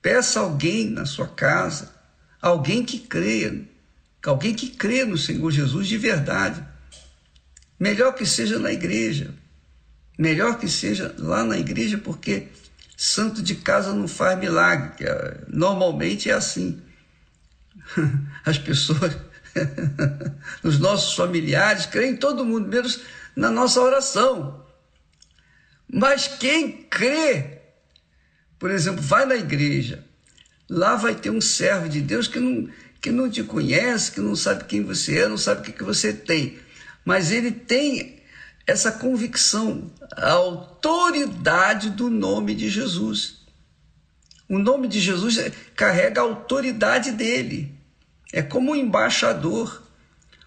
peça 0.00 0.40
alguém 0.40 0.88
na 0.88 1.04
sua 1.04 1.26
casa, 1.26 1.92
alguém 2.40 2.84
que 2.84 2.98
creia, 2.98 3.62
alguém 4.24 4.54
que 4.54 4.70
crê 4.70 5.04
no 5.04 5.18
Senhor 5.18 5.50
Jesus 5.50 5.88
de 5.88 5.98
verdade. 5.98 6.64
Melhor 7.78 8.14
que 8.14 8.24
seja 8.24 8.58
na 8.58 8.72
igreja, 8.72 9.34
Melhor 10.18 10.58
que 10.58 10.68
seja 10.68 11.14
lá 11.18 11.44
na 11.44 11.58
igreja, 11.58 11.98
porque 11.98 12.48
santo 12.96 13.42
de 13.42 13.56
casa 13.56 13.92
não 13.92 14.06
faz 14.06 14.38
milagre. 14.38 15.04
Normalmente 15.48 16.30
é 16.30 16.34
assim. 16.34 16.80
As 18.46 18.56
pessoas, 18.56 19.16
os 20.62 20.78
nossos 20.78 21.14
familiares, 21.14 21.86
creem 21.86 22.16
todo 22.16 22.44
mundo, 22.44 22.68
menos 22.68 23.00
na 23.34 23.50
nossa 23.50 23.80
oração. 23.80 24.63
Mas 25.96 26.26
quem 26.26 26.72
crê, 26.72 27.60
por 28.58 28.68
exemplo, 28.68 29.00
vai 29.00 29.24
na 29.24 29.36
igreja, 29.36 30.04
lá 30.68 30.96
vai 30.96 31.14
ter 31.14 31.30
um 31.30 31.40
servo 31.40 31.88
de 31.88 32.00
Deus 32.00 32.26
que 32.26 32.40
não, 32.40 32.68
que 33.00 33.12
não 33.12 33.30
te 33.30 33.44
conhece, 33.44 34.10
que 34.10 34.20
não 34.20 34.34
sabe 34.34 34.64
quem 34.64 34.82
você 34.82 35.18
é, 35.20 35.28
não 35.28 35.38
sabe 35.38 35.60
o 35.60 35.64
que, 35.64 35.70
que 35.70 35.84
você 35.84 36.12
tem. 36.12 36.58
Mas 37.04 37.30
ele 37.30 37.52
tem 37.52 38.20
essa 38.66 38.90
convicção, 38.90 39.88
a 40.16 40.32
autoridade 40.32 41.90
do 41.90 42.10
nome 42.10 42.56
de 42.56 42.68
Jesus. 42.68 43.44
O 44.48 44.58
nome 44.58 44.88
de 44.88 44.98
Jesus 44.98 45.38
carrega 45.76 46.20
a 46.20 46.24
autoridade 46.24 47.12
dele. 47.12 47.72
É 48.32 48.42
como 48.42 48.72
um 48.72 48.76
embaixador. 48.76 49.80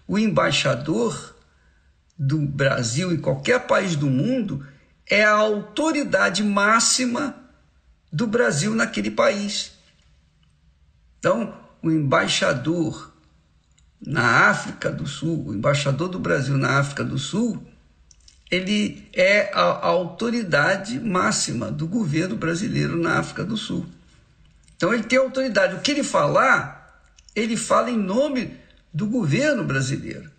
O 0.06 0.18
embaixador 0.18 1.34
do 2.18 2.38
Brasil 2.38 3.10
em 3.10 3.18
qualquer 3.18 3.66
país 3.66 3.96
do 3.96 4.08
mundo 4.08 4.62
é 5.10 5.24
a 5.24 5.32
autoridade 5.32 6.42
máxima 6.42 7.34
do 8.12 8.26
Brasil 8.26 8.74
naquele 8.74 9.10
país. 9.10 9.72
Então, 11.18 11.54
o 11.82 11.90
embaixador 11.90 13.12
na 14.00 14.48
África 14.48 14.90
do 14.90 15.06
Sul, 15.06 15.48
o 15.48 15.54
embaixador 15.54 16.08
do 16.08 16.18
Brasil 16.18 16.56
na 16.56 16.78
África 16.78 17.04
do 17.04 17.18
Sul, 17.18 17.62
ele 18.50 19.08
é 19.12 19.50
a, 19.52 19.86
autoridade 19.86 20.98
máxima 20.98 21.70
do 21.70 21.86
governo 21.86 22.36
brasileiro 22.36 22.96
na 22.96 23.18
África 23.18 23.44
do 23.44 23.56
Sul. 23.56 23.86
Então 24.76 24.94
ele 24.94 25.02
tem 25.02 25.18
autoridade. 25.18 25.74
O 25.74 25.80
que 25.80 25.90
ele 25.90 26.04
falar, 26.04 27.02
ele 27.34 27.56
fala 27.56 27.90
em 27.90 27.98
nome 27.98 28.56
do 28.94 29.06
governo 29.06 29.64
brasileiro. 29.64 30.30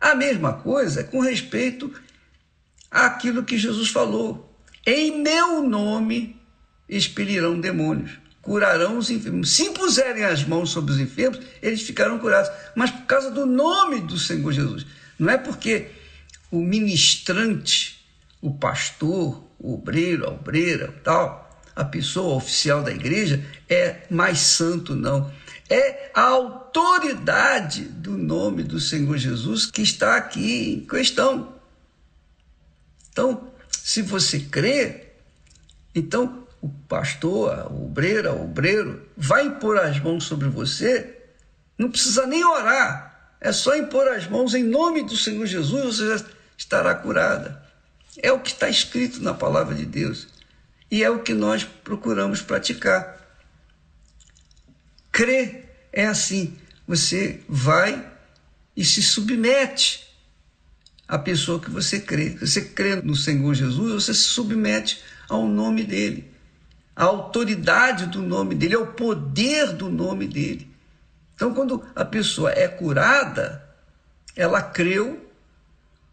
A 0.00 0.14
mesma 0.14 0.52
coisa 0.54 1.04
com 1.04 1.20
respeito 1.20 1.92
àquilo 2.90 3.44
que 3.44 3.58
Jesus 3.58 3.90
falou. 3.90 4.56
Em 4.86 5.22
meu 5.22 5.62
nome 5.62 6.36
expelirão 6.88 7.60
demônios, 7.60 8.12
curarão 8.40 8.96
os 8.96 9.10
enfermos. 9.10 9.50
Se 9.50 9.64
impuserem 9.64 10.24
as 10.24 10.44
mãos 10.44 10.70
sobre 10.70 10.92
os 10.92 11.00
enfermos, 11.00 11.40
eles 11.60 11.82
ficarão 11.82 12.18
curados. 12.18 12.50
Mas 12.74 12.90
por 12.90 13.04
causa 13.04 13.30
do 13.30 13.44
nome 13.44 14.00
do 14.00 14.18
Senhor 14.18 14.52
Jesus. 14.52 14.86
Não 15.18 15.30
é 15.30 15.36
porque 15.36 15.88
o 16.50 16.60
ministrante, 16.60 18.02
o 18.40 18.54
pastor, 18.54 19.44
o 19.58 19.74
obreiro, 19.74 20.26
a 20.26 20.30
obreira, 20.30 20.94
tal, 21.04 21.62
a 21.76 21.84
pessoa 21.84 22.36
oficial 22.36 22.82
da 22.82 22.90
igreja 22.90 23.44
é 23.68 24.06
mais 24.10 24.38
santo, 24.38 24.94
não. 24.94 25.30
É 25.68 26.10
a 26.14 26.22
autoridade 26.22 27.82
do 27.82 28.16
nome 28.16 28.62
do 28.62 28.80
Senhor 28.80 29.18
Jesus 29.18 29.66
que 29.66 29.82
está 29.82 30.16
aqui 30.16 30.72
em 30.72 30.80
questão. 30.80 31.57
Então, 33.18 33.50
se 33.72 34.00
você 34.00 34.38
crê, 34.38 35.08
então 35.92 36.46
o 36.62 36.68
pastor, 36.68 37.52
a 37.52 37.66
obreira, 37.66 38.32
o 38.32 38.44
obreiro 38.44 39.08
vai 39.16 39.44
impor 39.44 39.76
as 39.76 39.98
mãos 39.98 40.22
sobre 40.22 40.48
você, 40.48 41.18
não 41.76 41.90
precisa 41.90 42.28
nem 42.28 42.44
orar, 42.44 43.34
é 43.40 43.50
só 43.50 43.76
impor 43.76 44.06
as 44.06 44.28
mãos 44.28 44.54
em 44.54 44.62
nome 44.62 45.02
do 45.02 45.16
Senhor 45.16 45.44
Jesus, 45.46 45.96
você 45.96 46.16
já 46.16 46.24
estará 46.56 46.94
curada. 46.94 47.60
É 48.22 48.30
o 48.30 48.38
que 48.38 48.52
está 48.52 48.68
escrito 48.68 49.20
na 49.20 49.34
palavra 49.34 49.74
de 49.74 49.84
Deus 49.84 50.28
e 50.88 51.02
é 51.02 51.10
o 51.10 51.18
que 51.18 51.34
nós 51.34 51.64
procuramos 51.64 52.40
praticar. 52.40 53.20
Crer 55.10 55.88
é 55.92 56.06
assim: 56.06 56.56
você 56.86 57.42
vai 57.48 58.12
e 58.76 58.84
se 58.84 59.02
submete 59.02 60.07
à 61.08 61.18
pessoa 61.18 61.58
que 61.58 61.70
você 61.70 61.98
crê. 61.98 62.36
Você 62.38 62.60
crê 62.60 62.96
no 62.96 63.16
Senhor 63.16 63.54
Jesus, 63.54 64.04
você 64.04 64.12
se 64.12 64.24
submete 64.24 65.02
ao 65.28 65.46
nome 65.46 65.82
dele. 65.82 66.30
a 66.94 67.04
autoridade 67.04 68.06
do 68.06 68.20
nome 68.20 68.56
dele, 68.56 68.74
é 68.74 68.78
o 68.78 68.88
poder 68.88 69.72
do 69.72 69.88
nome 69.88 70.26
dele. 70.26 70.68
Então, 71.34 71.54
quando 71.54 71.84
a 71.94 72.04
pessoa 72.04 72.50
é 72.50 72.66
curada, 72.66 73.64
ela 74.34 74.60
creu, 74.60 75.24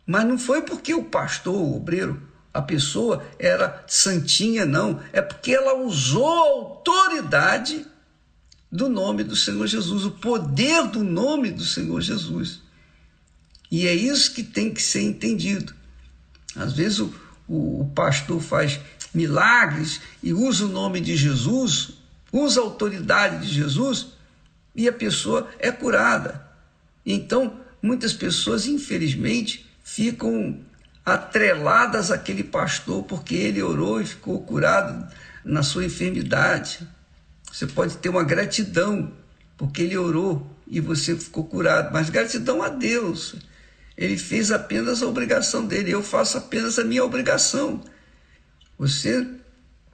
mas 0.06 0.26
não 0.26 0.38
foi 0.38 0.62
porque 0.62 0.94
o 0.94 1.04
pastor, 1.04 1.56
o 1.56 1.76
obreiro, 1.76 2.22
a 2.54 2.62
pessoa 2.62 3.26
era 3.40 3.84
santinha, 3.88 4.64
não. 4.64 5.02
É 5.12 5.22
porque 5.22 5.52
ela 5.52 5.74
usou 5.74 6.28
a 6.28 6.48
autoridade 6.50 7.84
do 8.72 8.88
nome 8.88 9.24
do 9.24 9.36
Senhor 9.36 9.66
Jesus, 9.66 10.06
o 10.06 10.12
poder 10.12 10.88
do 10.88 11.04
nome 11.04 11.50
do 11.50 11.64
Senhor 11.64 12.00
Jesus. 12.00 12.62
E 13.72 13.88
é 13.88 13.94
isso 13.94 14.34
que 14.34 14.44
tem 14.44 14.74
que 14.74 14.82
ser 14.82 15.02
entendido. 15.02 15.74
Às 16.56 16.74
vezes 16.74 17.00
o, 17.00 17.14
o, 17.48 17.82
o 17.82 17.92
pastor 17.94 18.42
faz 18.42 18.80
milagres 19.14 20.02
e 20.22 20.34
usa 20.34 20.66
o 20.66 20.70
nome 20.70 21.00
de 21.00 21.16
Jesus, 21.16 21.92
usa 22.32 22.60
a 22.60 22.64
autoridade 22.64 23.48
de 23.48 23.54
Jesus 23.54 24.08
e 24.76 24.88
a 24.88 24.94
pessoa 24.94 25.50
é 25.60 25.72
curada. 25.72 26.46
Então, 27.06 27.60
muitas 27.82 28.14
pessoas, 28.14 28.66
infelizmente, 28.66 29.66
ficam 29.84 30.60
atreladas 31.06 32.12
àquele 32.12 32.44
pastor 32.44 33.04
porque 33.04 33.36
ele 33.36 33.62
orou 33.62 34.02
e 34.02 34.06
ficou 34.06 34.42
curado 34.42 35.08
na 35.44 35.62
sua 35.62 35.86
enfermidade. 35.86 36.80
Você 37.52 37.68
pode 37.68 37.98
ter 37.98 38.10
uma 38.10 38.24
gratidão 38.24 39.14
porque 39.56 39.84
ele 39.84 39.98
orou 39.98 40.52
e 40.68 40.82
você 40.82 41.16
ficou 41.16 41.46
curado, 41.46 41.94
mas 41.94 42.10
gratidão 42.10 42.62
a 42.62 42.70
Deus. 42.70 43.36
Ele 43.98 44.18
fez 44.18 44.52
apenas 44.52 45.02
a 45.02 45.08
obrigação 45.08 45.66
dele, 45.66 45.92
eu 45.92 46.04
faço 46.04 46.38
apenas 46.38 46.78
a 46.78 46.84
minha 46.84 47.04
obrigação. 47.04 47.82
Você 48.78 49.26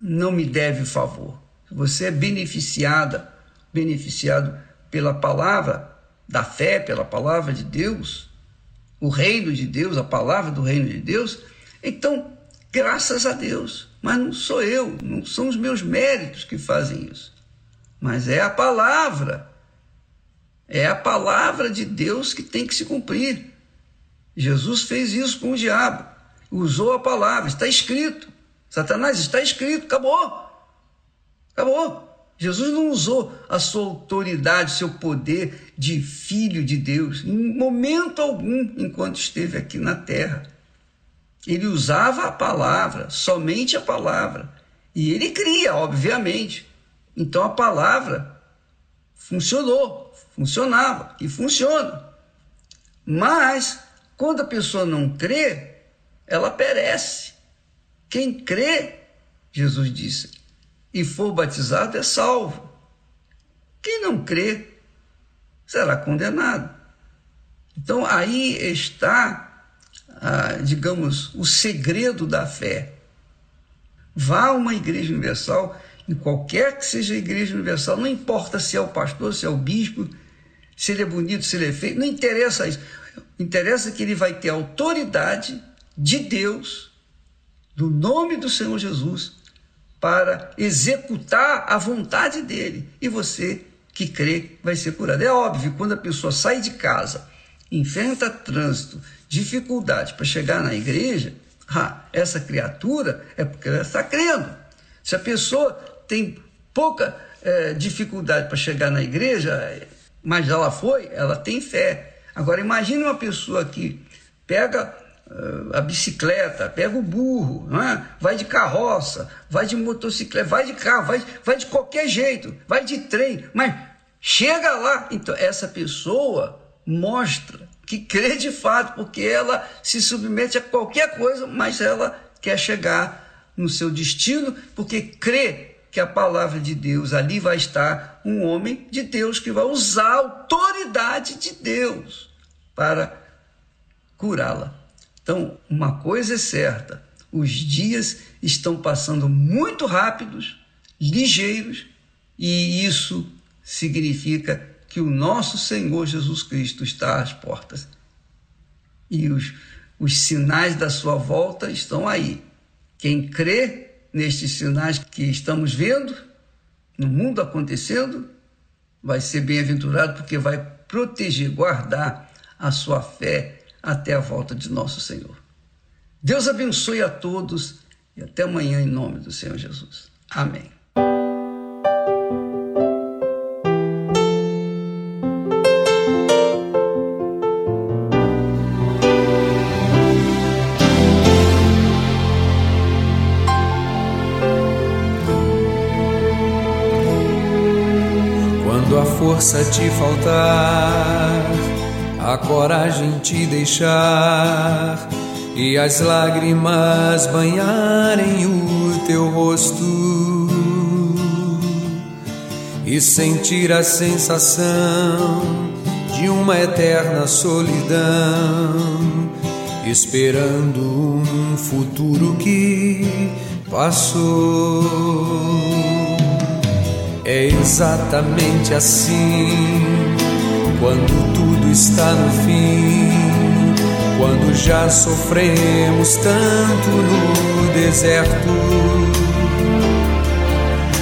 não 0.02 0.32
me 0.32 0.46
deve 0.46 0.86
favor. 0.86 1.40
Você 1.72 2.06
é 2.06 2.12
beneficiada, 2.12 3.32
beneficiado 3.72 4.60
pela 4.90 5.14
palavra 5.14 5.96
da 6.28 6.44
fé, 6.44 6.80
pela 6.80 7.06
palavra 7.06 7.54
de 7.54 7.64
Deus, 7.64 8.30
o 9.00 9.10
reino 9.10 9.54
de 9.54 9.66
Deus, 9.66 9.98
a 9.98 10.04
palavra 10.04 10.52
do 10.52 10.62
reino 10.62 10.88
de 10.90 11.00
Deus. 11.00 11.40
Então, 11.84 12.38
graças 12.72 13.26
a 13.26 13.34
Deus. 13.34 13.90
Mas 14.02 14.18
não 14.18 14.34
sou 14.34 14.64
eu, 14.64 14.98
não 15.04 15.24
são 15.24 15.48
os 15.48 15.56
meus 15.56 15.82
méritos 15.82 16.44
que 16.44 16.58
fazem 16.58 17.08
isso. 17.12 17.34
Mas 18.00 18.28
é 18.28 18.42
a 18.42 18.50
palavra. 18.50 19.48
É 20.68 20.88
a 20.88 20.96
palavra 20.96 21.70
de 21.70 21.86
Deus 21.86 22.34
que 22.34 22.42
tem 22.42 22.66
que 22.66 22.74
se 22.74 22.86
cumprir. 22.86 23.51
Jesus 24.42 24.82
fez 24.82 25.14
isso 25.14 25.40
com 25.40 25.52
o 25.52 25.56
diabo. 25.56 26.04
Usou 26.50 26.94
a 26.94 27.00
palavra, 27.00 27.48
está 27.48 27.68
escrito. 27.68 28.28
Satanás, 28.68 29.20
está 29.20 29.40
escrito, 29.40 29.86
acabou. 29.86 30.50
Acabou. 31.54 32.10
Jesus 32.40 32.74
não 32.74 32.90
usou 32.90 33.32
a 33.48 33.60
sua 33.60 33.84
autoridade, 33.84 34.72
seu 34.72 34.90
poder 34.90 35.74
de 35.78 36.02
filho 36.02 36.66
de 36.66 36.76
Deus, 36.76 37.24
em 37.24 37.56
momento 37.56 38.20
algum, 38.20 38.62
enquanto 38.80 39.18
esteve 39.18 39.60
aqui 39.60 39.78
na 39.78 39.94
terra. 39.94 40.48
Ele 41.46 41.68
usava 41.68 42.24
a 42.24 42.32
palavra, 42.32 43.12
somente 43.12 43.78
a 43.78 43.82
palavra. 43.82 44.52
E 44.96 45.12
ele 45.12 45.30
cria, 45.30 45.76
obviamente. 45.76 46.68
Então 47.16 47.44
a 47.44 47.50
palavra 47.50 48.42
funcionou, 49.14 50.12
funcionava 50.36 51.16
e 51.22 51.30
funciona. 51.30 52.04
Mas, 53.06 53.91
quando 54.22 54.42
a 54.42 54.46
pessoa 54.46 54.86
não 54.86 55.18
crê, 55.18 55.78
ela 56.28 56.52
perece. 56.52 57.34
Quem 58.08 58.32
crê, 58.32 59.00
Jesus 59.52 59.92
disse, 59.92 60.30
e 60.94 61.04
for 61.04 61.34
batizado 61.34 61.98
é 61.98 62.04
salvo. 62.04 62.72
Quem 63.82 64.00
não 64.04 64.24
crê 64.24 64.68
será 65.66 65.98
condenado. 65.98 66.70
Então 67.76 68.06
aí 68.06 68.58
está, 68.72 69.66
ah, 70.18 70.60
digamos, 70.64 71.34
o 71.34 71.44
segredo 71.44 72.28
da 72.28 72.46
fé. 72.46 72.94
Vá 74.16 74.50
a 74.50 74.54
uma 74.54 74.76
igreja 74.76 75.12
universal, 75.12 75.82
em 76.08 76.14
qualquer 76.14 76.78
que 76.78 76.86
seja 76.86 77.16
a 77.16 77.18
igreja 77.18 77.56
universal, 77.56 77.98
não 77.98 78.06
importa 78.06 78.60
se 78.60 78.78
é 78.78 78.80
o 78.80 78.90
pastor, 78.90 79.34
se 79.34 79.48
é 79.48 79.50
o 79.50 79.58
bispo, 79.58 80.08
se 80.78 80.92
ele 80.92 81.02
é 81.02 81.06
bonito, 81.08 81.44
se 81.44 81.56
ele 81.56 81.70
é 81.70 81.74
feio, 81.74 81.98
não 81.98 82.06
interessa 82.06 82.68
isso. 82.68 83.01
Interessa 83.42 83.90
que 83.92 84.04
ele 84.04 84.14
vai 84.14 84.36
ter 84.36 84.50
autoridade 84.50 85.60
de 85.98 86.20
Deus, 86.20 86.92
do 87.76 87.90
nome 87.90 88.38
do 88.38 88.48
Senhor 88.48 88.78
Jesus, 88.78 89.34
para 90.00 90.52
executar 90.60 91.66
a 91.68 91.76
vontade 91.80 92.44
dele. 92.44 92.88
E 93.02 93.10
você 93.10 93.62
que 93.94 94.08
crê 94.08 94.58
vai 94.64 94.76
ser 94.76 94.92
curado. 94.92 95.24
É 95.24 95.32
óbvio, 95.32 95.74
quando 95.76 95.94
a 95.94 95.98
pessoa 95.98 96.32
sai 96.32 96.62
de 96.62 96.72
casa, 96.72 97.28
enfrenta 97.72 98.30
trânsito, 98.30 99.02
dificuldade 99.28 100.14
para 100.14 100.26
chegar 100.26 100.62
na 100.62 100.76
igreja, 100.76 101.34
ah, 101.68 102.06
essa 102.14 102.40
criatura 102.40 103.26
é 103.36 103.44
porque 103.44 103.70
ela 103.70 103.82
está 103.82 104.04
crendo. 104.04 104.56
Se 105.04 105.16
a 105.16 105.20
pessoa 105.20 105.74
tem 106.08 106.38
pouca 106.72 107.18
é, 107.42 107.74
dificuldade 107.74 108.48
para 108.48 108.58
chegar 108.58 108.92
na 108.92 109.02
igreja, 109.02 109.88
mas 110.22 110.48
ela 110.48 110.70
foi, 110.70 111.10
ela 111.12 111.36
tem 111.36 111.60
fé. 111.60 112.11
Agora 112.36 112.62
imagine 112.62 113.04
uma 113.04 113.16
pessoa 113.16 113.66
que 113.66 114.00
pega 114.48 114.96
a 115.74 115.82
bicicleta, 115.82 116.70
pega 116.70 116.98
o 116.98 117.02
burro, 117.02 117.70
é? 117.82 118.06
vai 118.20 118.36
de 118.36 118.46
carroça, 118.46 119.30
vai 119.50 119.66
de 119.66 119.76
motocicleta, 119.76 120.48
vai 120.48 120.66
de 120.66 120.74
carro, 120.74 121.06
vai, 121.06 121.24
vai 121.44 121.56
de 121.56 121.68
qualquer 121.68 122.08
jeito, 122.08 122.54
vai 122.68 122.84
de 122.84 123.00
trem, 123.00 123.46
mas 123.54 123.74
chega 124.20 124.76
lá. 124.76 125.08
Então, 125.12 125.34
essa 125.36 125.68
pessoa 125.68 126.60
mostra 126.86 127.70
que 127.86 128.00
crê 128.00 128.36
de 128.36 128.52
fato, 128.52 128.96
porque 128.96 129.22
ela 129.22 129.68
se 129.82 130.02
submete 130.02 130.58
a 130.58 130.62
qualquer 130.62 131.18
coisa, 131.18 131.48
mas 131.48 131.82
ela 131.82 132.18
quer 132.42 132.58
chegar 132.58 133.52
no 133.56 133.70
seu 133.70 133.90
destino, 133.90 134.54
porque 134.76 135.02
crê 135.02 135.71
que 135.92 136.00
a 136.00 136.08
palavra 136.08 136.60
de 136.60 136.74
Deus 136.74 137.14
ali 137.14 137.40
vai 137.40 137.58
estar 137.58 138.22
um 138.24 138.44
homem 138.44 138.88
de 138.90 139.04
Deus 139.04 139.40
que 139.40 139.52
vai 139.52 139.66
usar 139.66 140.08
a 140.08 140.18
autoridade 140.20 141.36
de 141.36 141.52
Deus 141.52 142.30
para 142.74 143.22
curá-la. 144.18 144.74
Então, 145.22 145.58
uma 145.70 146.00
coisa 146.00 146.36
é 146.36 146.38
certa: 146.38 147.04
os 147.32 147.50
dias 147.50 148.20
estão 148.42 148.78
passando 148.78 149.28
muito 149.28 149.86
rápidos, 149.86 150.60
ligeiros, 151.00 151.86
e 152.40 152.86
isso 152.86 153.30
significa 153.62 154.70
que 154.88 155.02
o 155.02 155.10
nosso 155.10 155.58
Senhor 155.58 156.06
Jesus 156.06 156.42
Cristo 156.42 156.84
está 156.84 157.22
às 157.22 157.34
portas. 157.34 157.88
E 159.10 159.30
os, 159.30 159.54
os 160.00 160.18
sinais 160.18 160.76
da 160.76 160.90
sua 160.90 161.16
volta 161.16 161.70
estão 161.70 162.08
aí. 162.08 162.42
Quem 162.98 163.28
crê 163.28 163.91
nestes 164.14 164.52
sinais 164.52 165.00
que 165.00 165.24
estamos 165.24 165.74
vendo 165.74 166.16
no 166.98 167.08
mundo 167.08 167.42
acontecendo, 167.42 168.30
vai 169.02 169.20
ser 169.20 169.42
bem-aventurado 169.42 170.16
porque 170.16 170.38
vai 170.38 170.64
proteger, 170.88 171.50
guardar 171.50 172.32
a 172.60 172.72
sua 172.72 173.02
fé 173.02 173.60
até 173.82 174.14
a 174.14 174.20
volta 174.20 174.54
de 174.54 174.72
nosso 174.72 175.02
Senhor. 175.02 175.42
Deus 176.22 176.48
abençoe 176.48 177.02
a 177.02 177.10
todos 177.10 177.80
e 178.16 178.22
até 178.22 178.44
amanhã 178.44 178.82
em 178.82 178.86
nome 178.86 179.20
do 179.20 179.32
Senhor 179.32 179.58
Jesus. 179.58 180.12
Amém. 180.30 180.81
Força 199.42 199.64
te 199.72 199.90
faltar 199.90 201.52
a 202.20 202.38
coragem 202.38 203.18
te 203.24 203.48
deixar 203.48 205.10
e 205.56 205.80
as 205.80 206.00
lágrimas 206.00 207.26
banharem 207.26 208.46
o 208.46 209.00
teu 209.08 209.32
rosto 209.32 210.48
e 212.86 213.02
sentir 213.02 213.72
a 213.72 213.82
sensação 213.82 215.42
de 216.14 216.30
uma 216.30 216.60
eterna 216.60 217.26
solidão, 217.26 217.98
esperando 219.88 221.24
um 221.26 221.58
futuro 221.58 222.36
que 222.36 223.32
passou. 223.72 225.12
É 227.34 227.46
exatamente 227.46 228.74
assim 228.74 229.82
quando 230.82 231.34
tudo 231.34 231.72
está 231.72 232.12
no 232.12 232.30
fim, 232.44 233.10
quando 234.18 234.54
já 234.54 234.90
sofremos 234.90 236.18
tanto 236.18 236.90
no 236.90 237.72
deserto, 237.72 238.50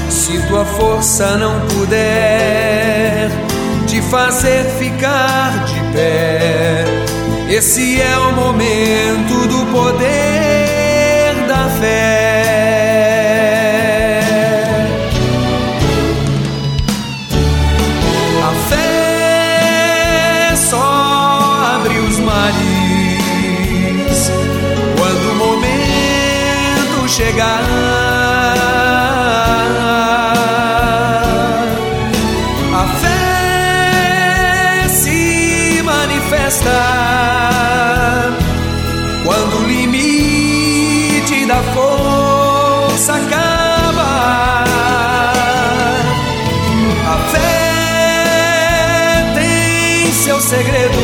Se 0.07 0.37
tua 0.47 0.63
força 0.65 1.35
não 1.35 1.61
puder 1.61 3.31
te 3.87 3.99
fazer 3.99 4.65
ficar 4.77 5.65
de 5.65 5.79
pé, 5.93 6.85
esse 7.49 7.99
é 7.99 8.17
o 8.19 8.33
momento 8.33 9.47
do 9.47 9.65
poder 9.71 11.47
da 11.47 11.67
fé. 11.81 12.18
Chegar. 27.39 27.63
A 32.73 32.85
fé 33.01 34.87
se 34.89 35.81
manifesta 35.83 36.69
quando 39.23 39.57
o 39.59 39.67
limite 39.67 41.45
da 41.45 41.61
força 41.73 43.13
acaba. 43.13 44.63
A 47.07 47.17
fé 47.31 47.49
tem 49.35 50.11
seu 50.11 50.39
segredo, 50.41 50.99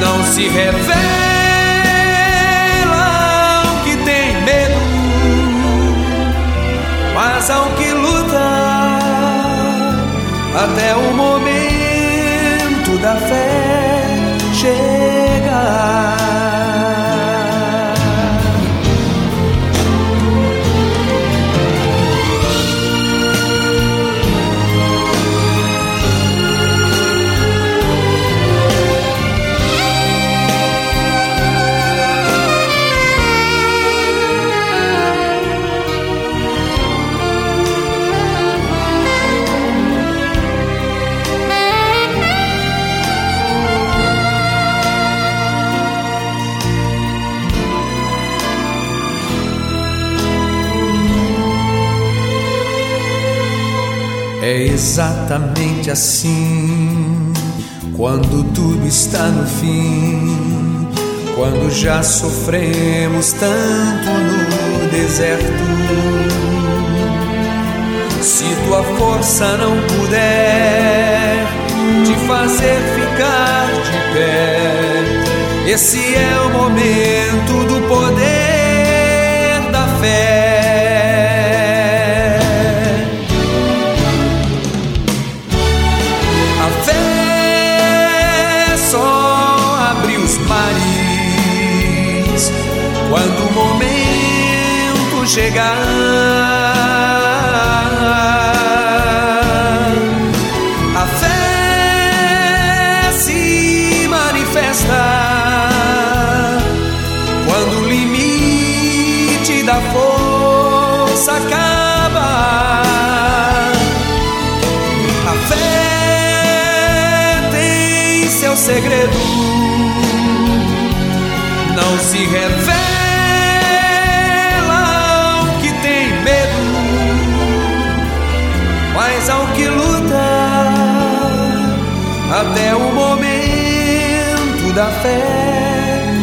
não 0.00 0.24
se 0.32 0.48
revela 0.48 1.11
assim 55.92 57.32
quando 57.94 58.42
tudo 58.54 58.86
está 58.88 59.26
no 59.28 59.46
fim, 59.46 60.88
quando 61.36 61.70
já 61.70 62.02
sofremos 62.02 63.32
tanto 63.34 64.10
no 64.10 64.88
deserto. 64.90 65.52
Se 68.22 68.44
tua 68.66 68.82
força 68.82 69.56
não 69.58 69.76
puder 69.98 71.46
te 72.06 72.14
fazer 72.26 72.78
ficar 72.94 73.66
de 73.84 73.98
pé, 74.14 75.70
esse 75.70 76.14
é 76.14 76.40
o 76.46 76.50
momento 76.50 77.66
do 77.68 77.86
poder 77.88 79.70
da 79.70 79.86
fé. 80.00 80.51
Segredo, 118.62 119.18
não 121.74 121.98
se 121.98 122.18
revela 122.18 122.78
ao 125.40 125.60
que 125.60 125.72
tem 125.82 126.12
medo, 126.22 126.62
mas 128.94 129.28
ao 129.28 129.48
que 129.48 129.66
luta 129.66 130.16
até 132.40 132.76
o 132.76 132.94
momento 132.94 134.72
da 134.76 134.86
fé 135.02 136.22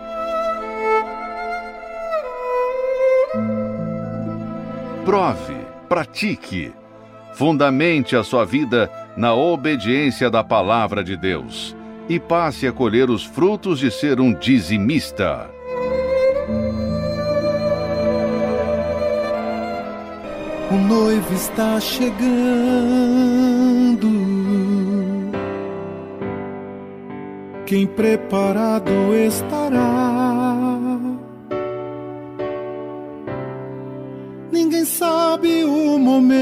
Prove 5.11 5.59
pratique. 5.89 6.71
Fundamente 7.33 8.15
a 8.15 8.23
sua 8.23 8.45
vida 8.45 8.89
na 9.17 9.33
obediência 9.33 10.29
da 10.29 10.41
palavra 10.41 11.03
de 11.03 11.17
Deus 11.17 11.75
e 12.07 12.17
passe 12.17 12.65
a 12.65 12.71
colher 12.71 13.09
os 13.09 13.25
frutos 13.25 13.79
de 13.79 13.91
ser 13.91 14.21
um 14.21 14.33
dizimista. 14.33 15.49
O 20.71 20.75
noivo 20.75 21.33
está 21.33 21.77
chegando. 21.81 22.21
Quem 27.65 27.85
preparado 27.85 29.13
estará? 29.13 30.30
Momento 36.11 36.41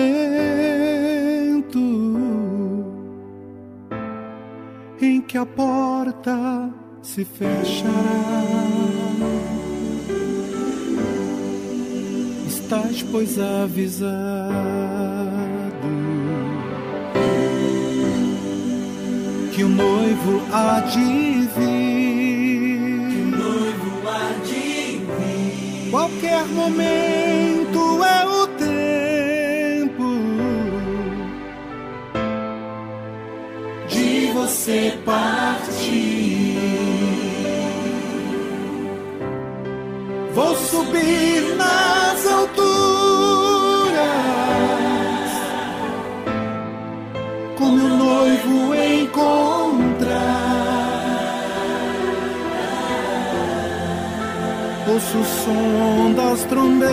em 4.99 5.21
que 5.21 5.37
a 5.37 5.45
porta 5.45 6.73
se 7.03 7.23
fechará. 7.23 7.91
Estás, 12.47 13.03
pois, 13.03 13.39
avisado 13.39 14.09
que 19.53 19.63
o 19.63 19.69
noivo 19.69 20.41
há 20.51 20.79
de 20.81 21.47
vir. 21.55 23.09
Que 23.09 23.21
o 23.21 23.27
noivo 23.37 24.07
há 24.07 24.33
de 24.45 24.97
vir. 24.97 25.91
Qualquer 25.91 26.45
momento 26.47 27.58
você 34.69 34.93
partir. 35.03 36.59
Vou 40.33 40.55
subir 40.55 41.55
nas 41.57 42.27
alturas 42.27 42.69
com 47.57 47.65
meu 47.65 47.89
noivo 47.89 48.75
encontrar. 48.75 50.19
Ouço 54.87 55.17
o 55.17 55.25
som 55.25 56.13
das 56.13 56.43
trombetas, 56.43 56.89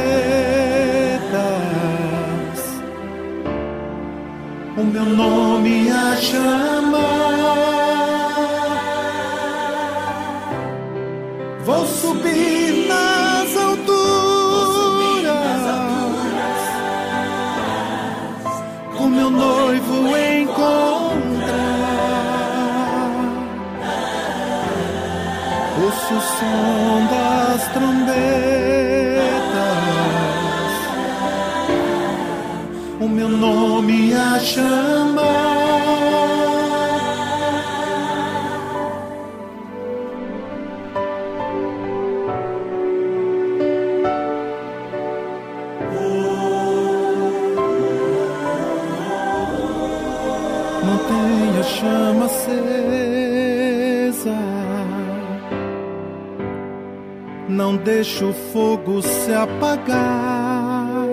o 4.79 4.83
meu 4.83 5.05
nome 5.05 5.91
a 5.91 6.17
chamar. 6.17 7.06
Subir 12.27 12.89
nas 12.89 13.57
alturas, 13.57 14.23
com 18.97 19.07
meu 19.09 19.31
noivo 19.31 20.17
encontrar. 20.17 20.67
Ouço 25.83 26.15
o 26.15 26.21
som 26.21 27.07
das 27.11 27.69
trombetas, 27.73 28.17
o 33.01 33.09
meu 33.09 33.29
nome 33.29 34.15
a. 34.15 35.06
Não 57.67 57.77
deixe 57.79 58.25
o 58.25 58.33
fogo 58.33 59.03
se 59.03 59.33
apagar. 59.35 61.05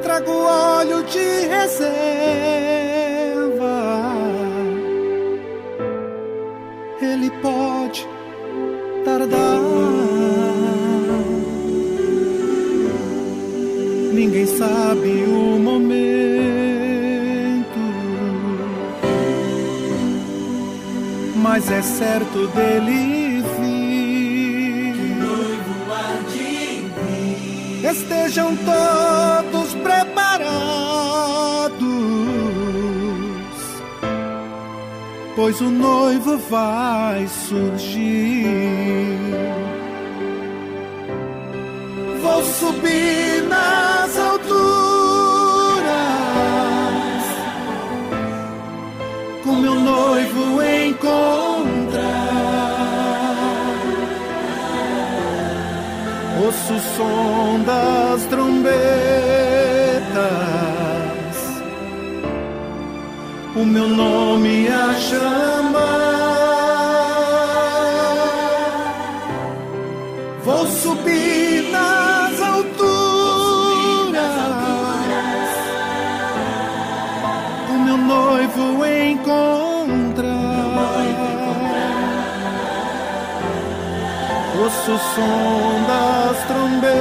Trago 0.00 0.30
óleo 0.30 1.02
de 1.02 1.40
reserva. 1.48 1.90
Ele 7.02 7.30
pode 7.42 7.83
certo 21.84 22.46
dele 22.48 23.42
vir. 23.58 24.94
Noivo. 25.16 25.74
Estejam 27.84 28.56
todos 28.56 29.74
preparados, 29.74 30.44
pois 35.36 35.60
o 35.60 35.70
noivo 35.70 36.38
vai 36.48 37.28
surgir. 37.28 38.63
Som 56.96 57.62
das 57.64 58.24
trombetas, 58.26 58.74
o 63.56 63.64
meu 63.64 63.88
nome 63.88 64.68
a 64.68 64.94
chamar. 64.94 66.04
Vou 70.44 70.66
subir 70.66 71.53
o 84.88 84.98
som 84.98 85.84
das 85.86 86.44
trombetas. 86.46 86.92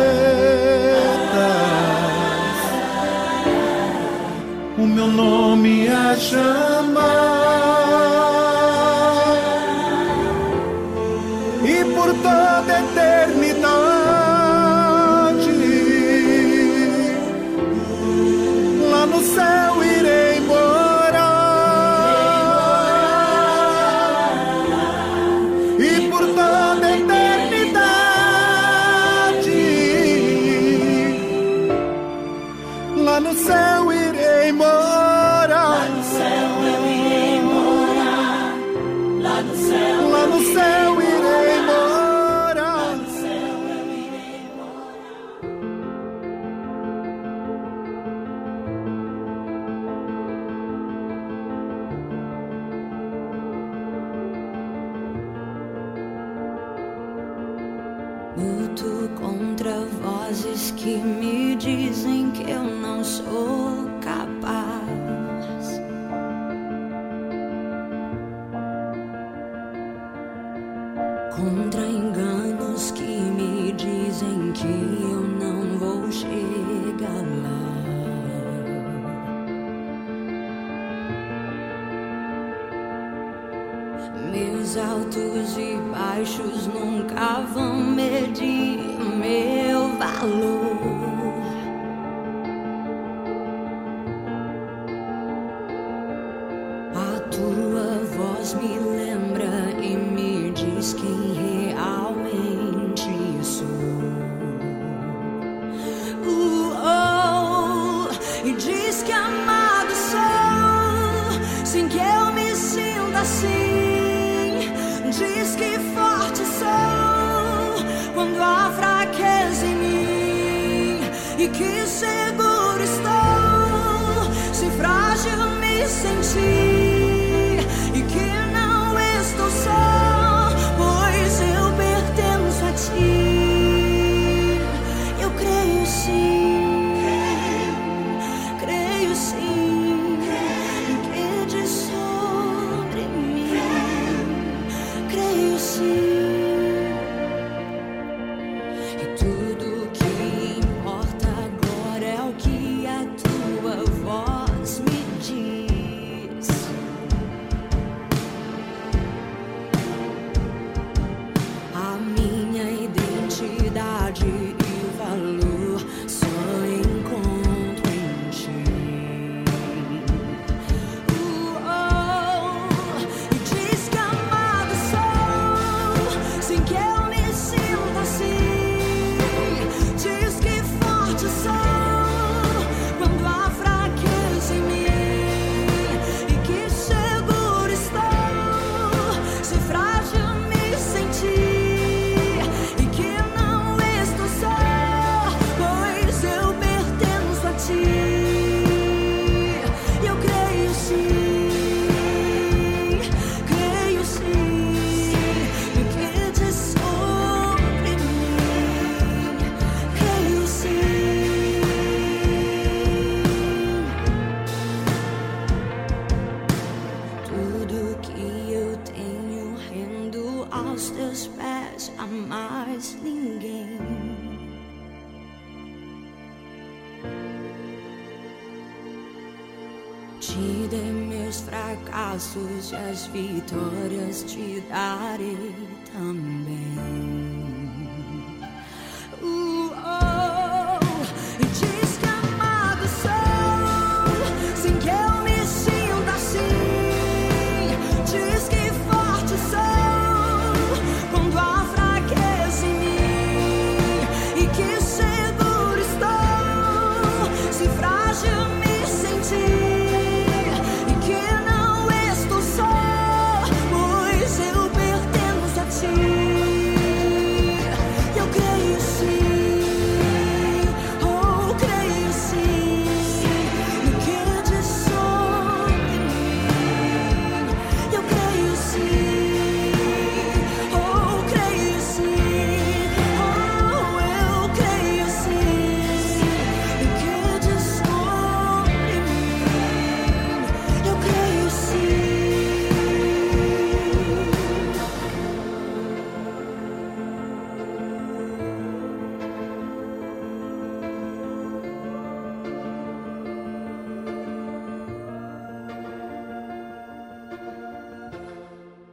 O 4.77 4.85
meu 4.85 5.07
nome 5.07 5.87
a 5.89 6.15
chamar. 6.15 6.82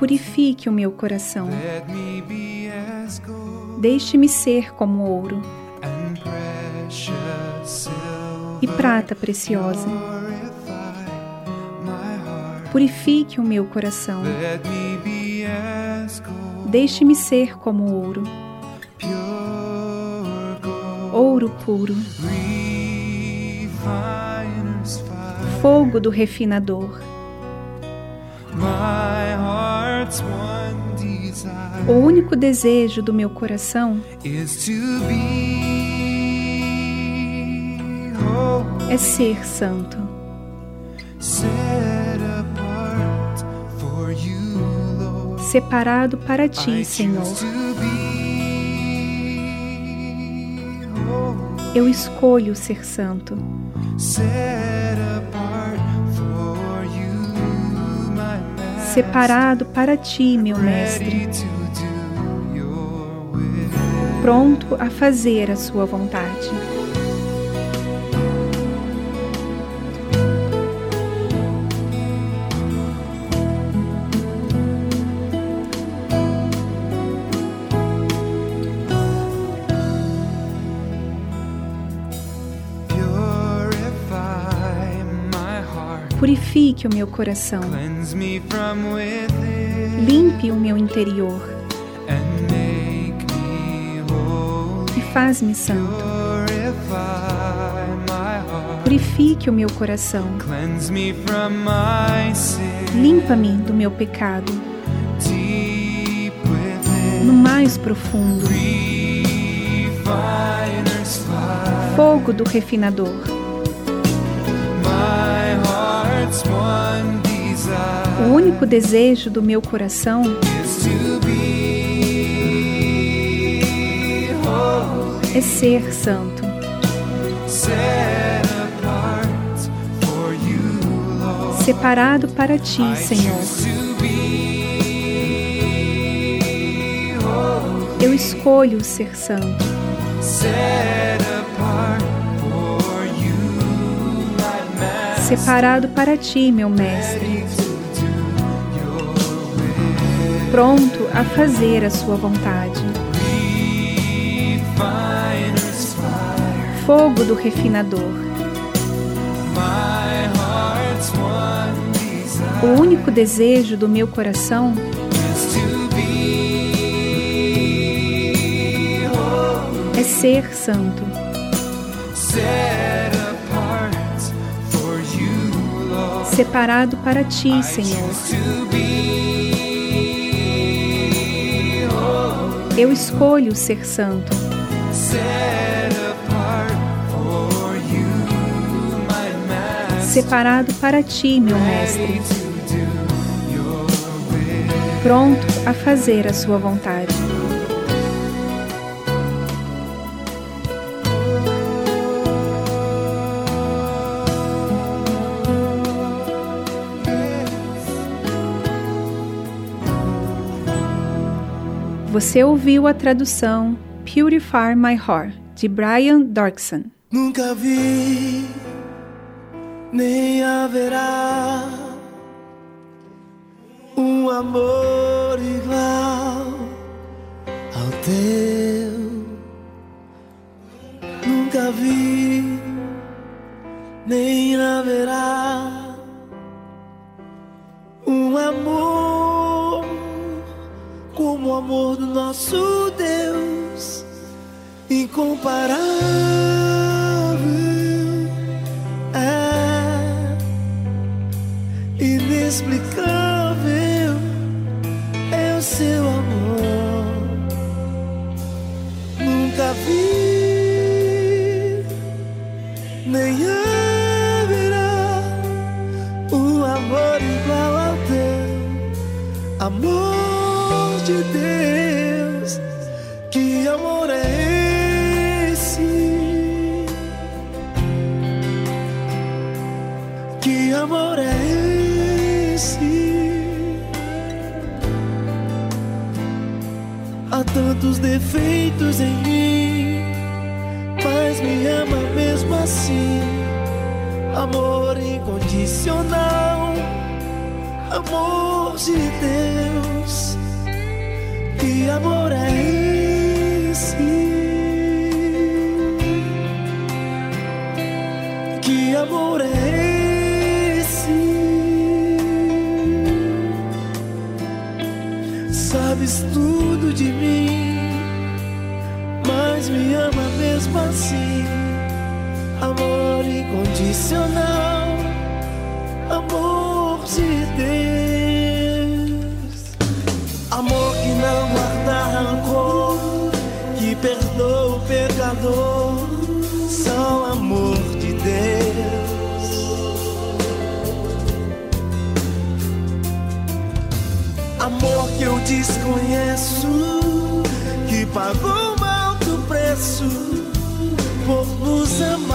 Purifique 0.00 0.66
o 0.66 0.72
meu 0.72 0.90
coração. 0.92 1.50
Deixe-me 3.78 4.30
ser 4.30 4.72
como 4.72 5.02
ouro 5.02 5.42
e 8.62 8.66
prata 8.66 9.14
preciosa. 9.14 9.86
Purifique 12.72 13.38
o 13.38 13.44
meu 13.44 13.66
coração. 13.66 14.22
Deixe-me 16.64 17.14
ser 17.14 17.58
como 17.58 17.92
ouro. 17.92 18.22
Ouro 21.12 21.50
puro. 21.62 21.94
Fogo 25.60 26.00
do 26.00 26.08
refinador. 26.08 27.09
O 31.88 31.92
único 31.92 32.36
desejo 32.36 33.02
do 33.02 33.12
meu 33.12 33.30
coração 33.30 34.00
é 38.88 38.96
ser 38.96 39.46
santo. 39.46 39.98
Separado 45.50 46.18
para 46.18 46.48
ti, 46.48 46.84
Senhor. 46.84 47.24
Eu 51.74 51.88
escolho 51.88 52.54
ser 52.56 52.84
santo. 52.84 53.36
Separado 58.92 59.66
para 59.66 59.96
ti, 59.96 60.36
meu 60.36 60.58
Mestre. 60.58 61.28
Pronto 64.20 64.76
a 64.80 64.90
fazer 64.90 65.48
a 65.48 65.54
sua 65.56 65.86
vontade. 65.86 66.50
Purifique 86.70 86.86
o 86.86 86.94
meu 86.94 87.06
coração. 87.08 87.62
Limpe 90.06 90.52
o 90.52 90.54
meu 90.54 90.76
interior. 90.76 91.42
E 94.96 95.00
faz-me 95.12 95.52
santo. 95.52 95.92
Purifique 98.84 99.50
o 99.50 99.52
meu 99.52 99.68
coração. 99.70 100.24
Limpa-me 102.94 103.52
do 103.56 103.74
meu 103.74 103.90
pecado. 103.90 104.52
No 107.24 107.32
mais 107.32 107.76
profundo. 107.76 108.46
Fogo 111.96 112.32
do 112.32 112.44
refinador. 112.44 113.39
O 118.20 118.32
único 118.32 118.64
desejo 118.64 119.28
do 119.30 119.42
meu 119.42 119.60
coração 119.60 120.22
é 125.34 125.40
ser 125.40 125.92
santo. 125.92 126.42
Separado 131.64 132.28
para 132.28 132.58
ti, 132.58 132.82
Senhor. 132.96 133.38
Eu 138.00 138.14
escolho 138.14 138.82
ser 138.84 139.16
santo. 139.16 139.64
Separado 145.30 145.86
para 145.90 146.16
ti, 146.16 146.50
meu 146.50 146.68
Mestre. 146.68 147.44
Pronto 150.50 151.08
a 151.14 151.22
fazer 151.22 151.84
a 151.84 151.90
sua 151.90 152.16
vontade. 152.16 152.80
Fogo 156.84 157.22
do 157.22 157.34
refinador. 157.34 158.10
O 162.60 162.80
único 162.80 163.12
desejo 163.12 163.76
do 163.76 163.88
meu 163.88 164.08
coração 164.08 164.74
é 169.96 170.02
ser 170.02 170.52
santo. 170.52 171.04
Separado 176.40 176.96
para 176.96 177.22
ti, 177.22 177.62
Senhor. 177.62 178.10
Eu 182.78 182.90
escolho 182.90 183.54
ser 183.54 183.84
santo. 183.84 184.32
Separado 190.00 190.72
para 190.76 191.02
ti, 191.02 191.38
meu 191.38 191.58
Mestre. 191.58 192.22
Pronto 195.02 195.46
a 195.66 195.74
fazer 195.74 196.26
a 196.26 196.32
sua 196.32 196.56
vontade. 196.56 197.19
Você 212.20 212.44
ouviu 212.44 212.86
a 212.86 212.92
tradução 212.92 213.78
Purify 214.04 214.76
My 214.76 214.92
Heart, 214.94 215.34
de 215.56 215.66
Brian 215.66 216.20
Dorkson. 216.20 216.82
Nunca 217.10 217.54
vi, 217.54 218.44
nem 219.90 220.44
haverá 220.44 221.64
um 223.96 224.28
amor 224.28 225.38
igual 225.40 226.58
ao 227.74 227.90
teu. 228.04 229.24
Nunca 231.26 231.70
vi, 231.72 232.60
nem 234.06 234.56
haverá 234.56 235.96
um 238.06 238.36
amor 238.36 238.99
o 241.50 241.54
amor 241.54 241.96
do 241.96 242.06
nosso 242.06 242.92
Deus, 242.96 244.04
incomparável. 244.88 245.80
É 249.12 250.36
inexplicável 252.04 254.14
é 255.32 255.56
o 255.58 255.62
seu 255.62 256.08
amor. 256.08 257.04
Nunca 259.18 259.72
vi, 259.84 261.84
nem 263.06 263.36
haverá 264.44 265.20
um 266.32 266.64
amor 266.64 267.20
igual 267.20 267.76
ao 267.76 267.96
teu 268.06 268.46
amor 269.66 270.09
defeitos 288.00 289.00
em 289.00 289.14
mim, 289.22 290.00
mas 291.04 291.40
me 291.40 291.66
ama 291.66 292.00
mesmo 292.14 292.54
assim. 292.54 293.20
Amor 294.34 294.96
incondicional, 294.98 296.72
amor 297.90 298.76
de 298.76 298.92
Deus. 299.20 300.36
Que 301.58 301.90
amor 301.90 302.32
é 302.32 302.50
esse? 303.70 303.96
Que 308.62 308.96
amor 308.96 309.40
é 309.42 310.80
esse? 310.80 311.20
Sabes 315.52 316.24
tudo 316.32 316.92
de 316.92 317.04
mim, 317.04 317.59
mesmo 320.60 320.78
assim. 320.78 321.44
Amor 322.60 323.24
incondicional, 323.24 324.88
amor 326.10 327.04
de 327.06 327.46
Deus. 327.56 329.20
Amor 330.50 330.96
que 330.96 331.08
não 331.08 331.48
guarda 331.52 332.02
rancor, 332.18 332.98
que 333.78 333.96
perdoa 333.96 334.76
o 334.76 334.80
pecador, 334.80 336.08
só 336.68 337.30
amor 337.32 337.78
de 337.98 338.12
Deus. 338.12 339.00
Amor 344.58 345.08
que 345.16 345.22
eu 345.22 345.38
desconheço, 345.40 346.68
que 347.88 348.04
pagou 348.06 348.76
um 348.78 348.84
alto 348.84 349.42
preço 349.48 350.29
por 351.70 351.78
nos 351.78 352.29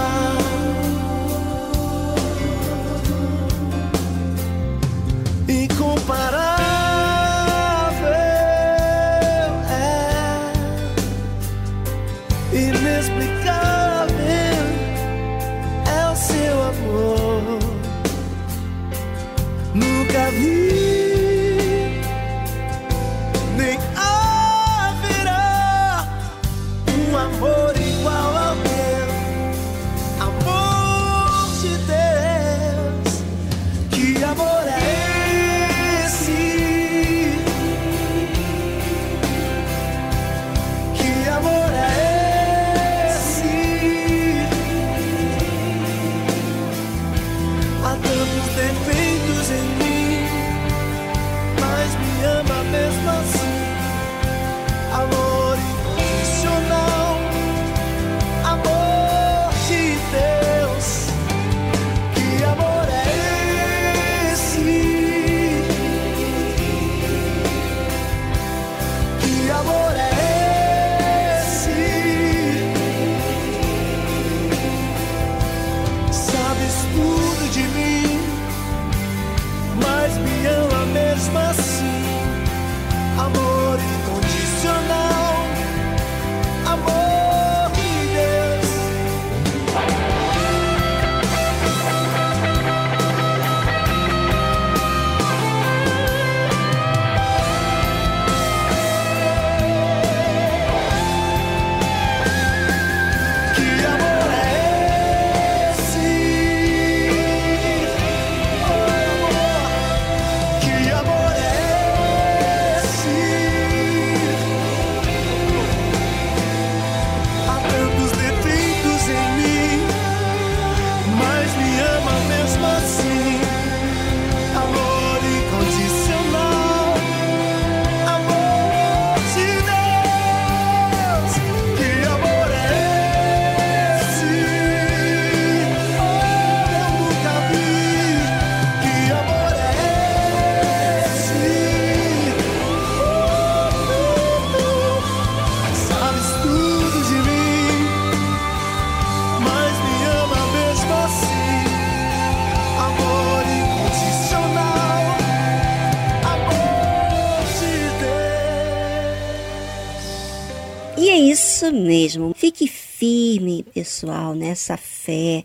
pessoal, 163.96 164.34
nessa 164.34 164.76
fé. 164.76 165.42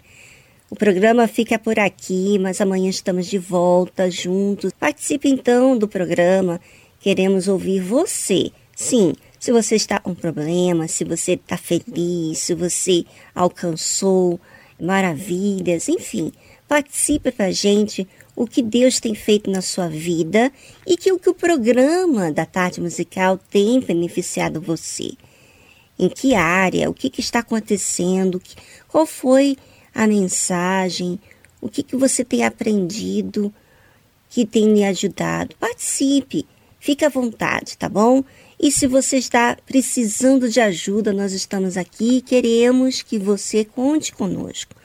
O 0.70 0.76
programa 0.76 1.26
fica 1.26 1.58
por 1.58 1.80
aqui, 1.80 2.38
mas 2.38 2.60
amanhã 2.60 2.90
estamos 2.90 3.28
de 3.28 3.38
volta 3.38 4.12
juntos. 4.12 4.74
Participe 4.78 5.30
então 5.30 5.78
do 5.78 5.88
programa. 5.88 6.60
Queremos 7.00 7.48
ouvir 7.48 7.80
você. 7.80 8.52
Sim, 8.76 9.14
se 9.40 9.54
você 9.54 9.76
está 9.76 10.00
com 10.00 10.14
problema, 10.14 10.86
se 10.90 11.06
você 11.06 11.34
está 11.34 11.56
feliz, 11.56 12.40
se 12.40 12.54
você 12.54 13.06
alcançou 13.34 14.38
maravilhas, 14.78 15.88
enfim, 15.88 16.34
participe 16.68 17.32
com 17.32 17.44
a 17.44 17.52
gente. 17.52 18.06
o 18.36 18.46
que 18.48 18.62
Deus 18.62 19.00
tem 19.00 19.16
feito 19.16 19.50
na 19.50 19.62
sua 19.62 19.88
vida 19.88 20.52
e 20.86 20.98
que 20.98 21.12
o 21.12 21.20
que 21.20 21.30
o 21.30 21.34
programa 21.34 22.32
da 22.32 22.46
tarde 22.46 22.82
musical 22.82 23.38
tem 23.50 23.80
beneficiado 23.80 24.60
você. 24.60 25.12
Em 26.02 26.10
que 26.10 26.36
área, 26.36 26.90
o 26.90 26.94
que, 26.94 27.10
que 27.10 27.22
está 27.22 27.40
acontecendo, 27.40 28.42
qual 28.88 29.06
foi 29.06 29.56
a 29.94 30.08
mensagem, 30.08 31.20
o 31.62 31.70
que, 31.70 31.84
que 31.84 31.96
você 31.96 32.26
tem 32.26 32.44
aprendido 32.44 33.54
que 34.32 34.46
tem 34.46 34.74
lhe 34.74 34.84
ajudado. 34.84 35.56
Participe, 35.60 36.48
fique 36.80 37.06
à 37.06 37.10
vontade, 37.10 37.78
tá 37.78 37.88
bom? 37.88 38.24
E 38.60 38.72
se 38.72 38.88
você 38.88 39.18
está 39.18 39.58
precisando 39.66 40.50
de 40.50 40.60
ajuda, 40.60 41.12
nós 41.12 41.34
estamos 41.34 41.78
aqui 41.78 42.18
e 42.18 42.22
queremos 42.22 43.02
que 43.02 43.20
você 43.20 43.66
conte 43.66 44.14
conosco. 44.14 44.76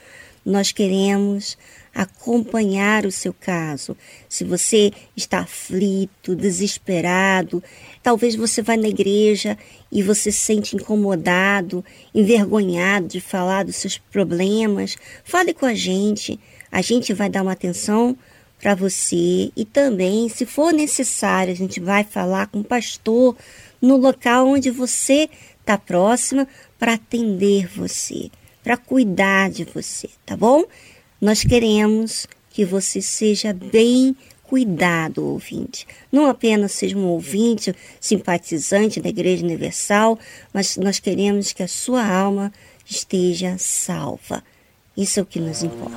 Nós 0.44 0.72
queremos 0.72 1.56
acompanhar 1.96 3.06
o 3.06 3.10
seu 3.10 3.32
caso. 3.32 3.96
Se 4.28 4.44
você 4.44 4.92
está 5.16 5.38
aflito, 5.38 6.36
desesperado, 6.36 7.64
talvez 8.02 8.34
você 8.34 8.60
vá 8.60 8.76
na 8.76 8.88
igreja 8.88 9.56
e 9.90 10.02
você 10.02 10.30
se 10.30 10.38
sente 10.38 10.76
incomodado, 10.76 11.82
envergonhado 12.14 13.08
de 13.08 13.18
falar 13.18 13.64
dos 13.64 13.76
seus 13.76 13.96
problemas, 13.96 14.94
fale 15.24 15.54
com 15.54 15.64
a 15.64 15.72
gente. 15.72 16.38
A 16.70 16.82
gente 16.82 17.14
vai 17.14 17.30
dar 17.30 17.40
uma 17.40 17.52
atenção 17.52 18.14
para 18.60 18.74
você 18.74 19.50
e 19.56 19.64
também, 19.64 20.28
se 20.28 20.44
for 20.44 20.74
necessário, 20.74 21.52
a 21.52 21.56
gente 21.56 21.80
vai 21.80 22.04
falar 22.04 22.48
com 22.48 22.60
o 22.60 22.64
pastor 22.64 23.34
no 23.80 23.96
local 23.96 24.48
onde 24.48 24.70
você 24.70 25.30
está 25.60 25.78
próxima 25.78 26.46
para 26.78 26.92
atender 26.94 27.66
você, 27.68 28.30
para 28.62 28.76
cuidar 28.76 29.48
de 29.48 29.64
você, 29.64 30.10
tá 30.26 30.36
bom? 30.36 30.64
Nós 31.20 31.42
queremos 31.42 32.26
que 32.50 32.64
você 32.64 33.00
seja 33.00 33.52
bem 33.52 34.16
cuidado, 34.42 35.24
ouvinte. 35.24 35.86
Não 36.10 36.26
apenas 36.26 36.72
seja 36.72 36.96
um 36.96 37.06
ouvinte, 37.06 37.74
simpatizante 38.00 39.00
da 39.00 39.08
Igreja 39.08 39.44
Universal, 39.44 40.18
mas 40.52 40.76
nós 40.76 40.98
queremos 40.98 41.52
que 41.52 41.62
a 41.62 41.68
sua 41.68 42.06
alma 42.06 42.52
esteja 42.88 43.56
salva. 43.58 44.42
Isso 44.96 45.18
é 45.18 45.22
o 45.22 45.26
que 45.26 45.40
nos 45.40 45.62
importa. 45.62 45.96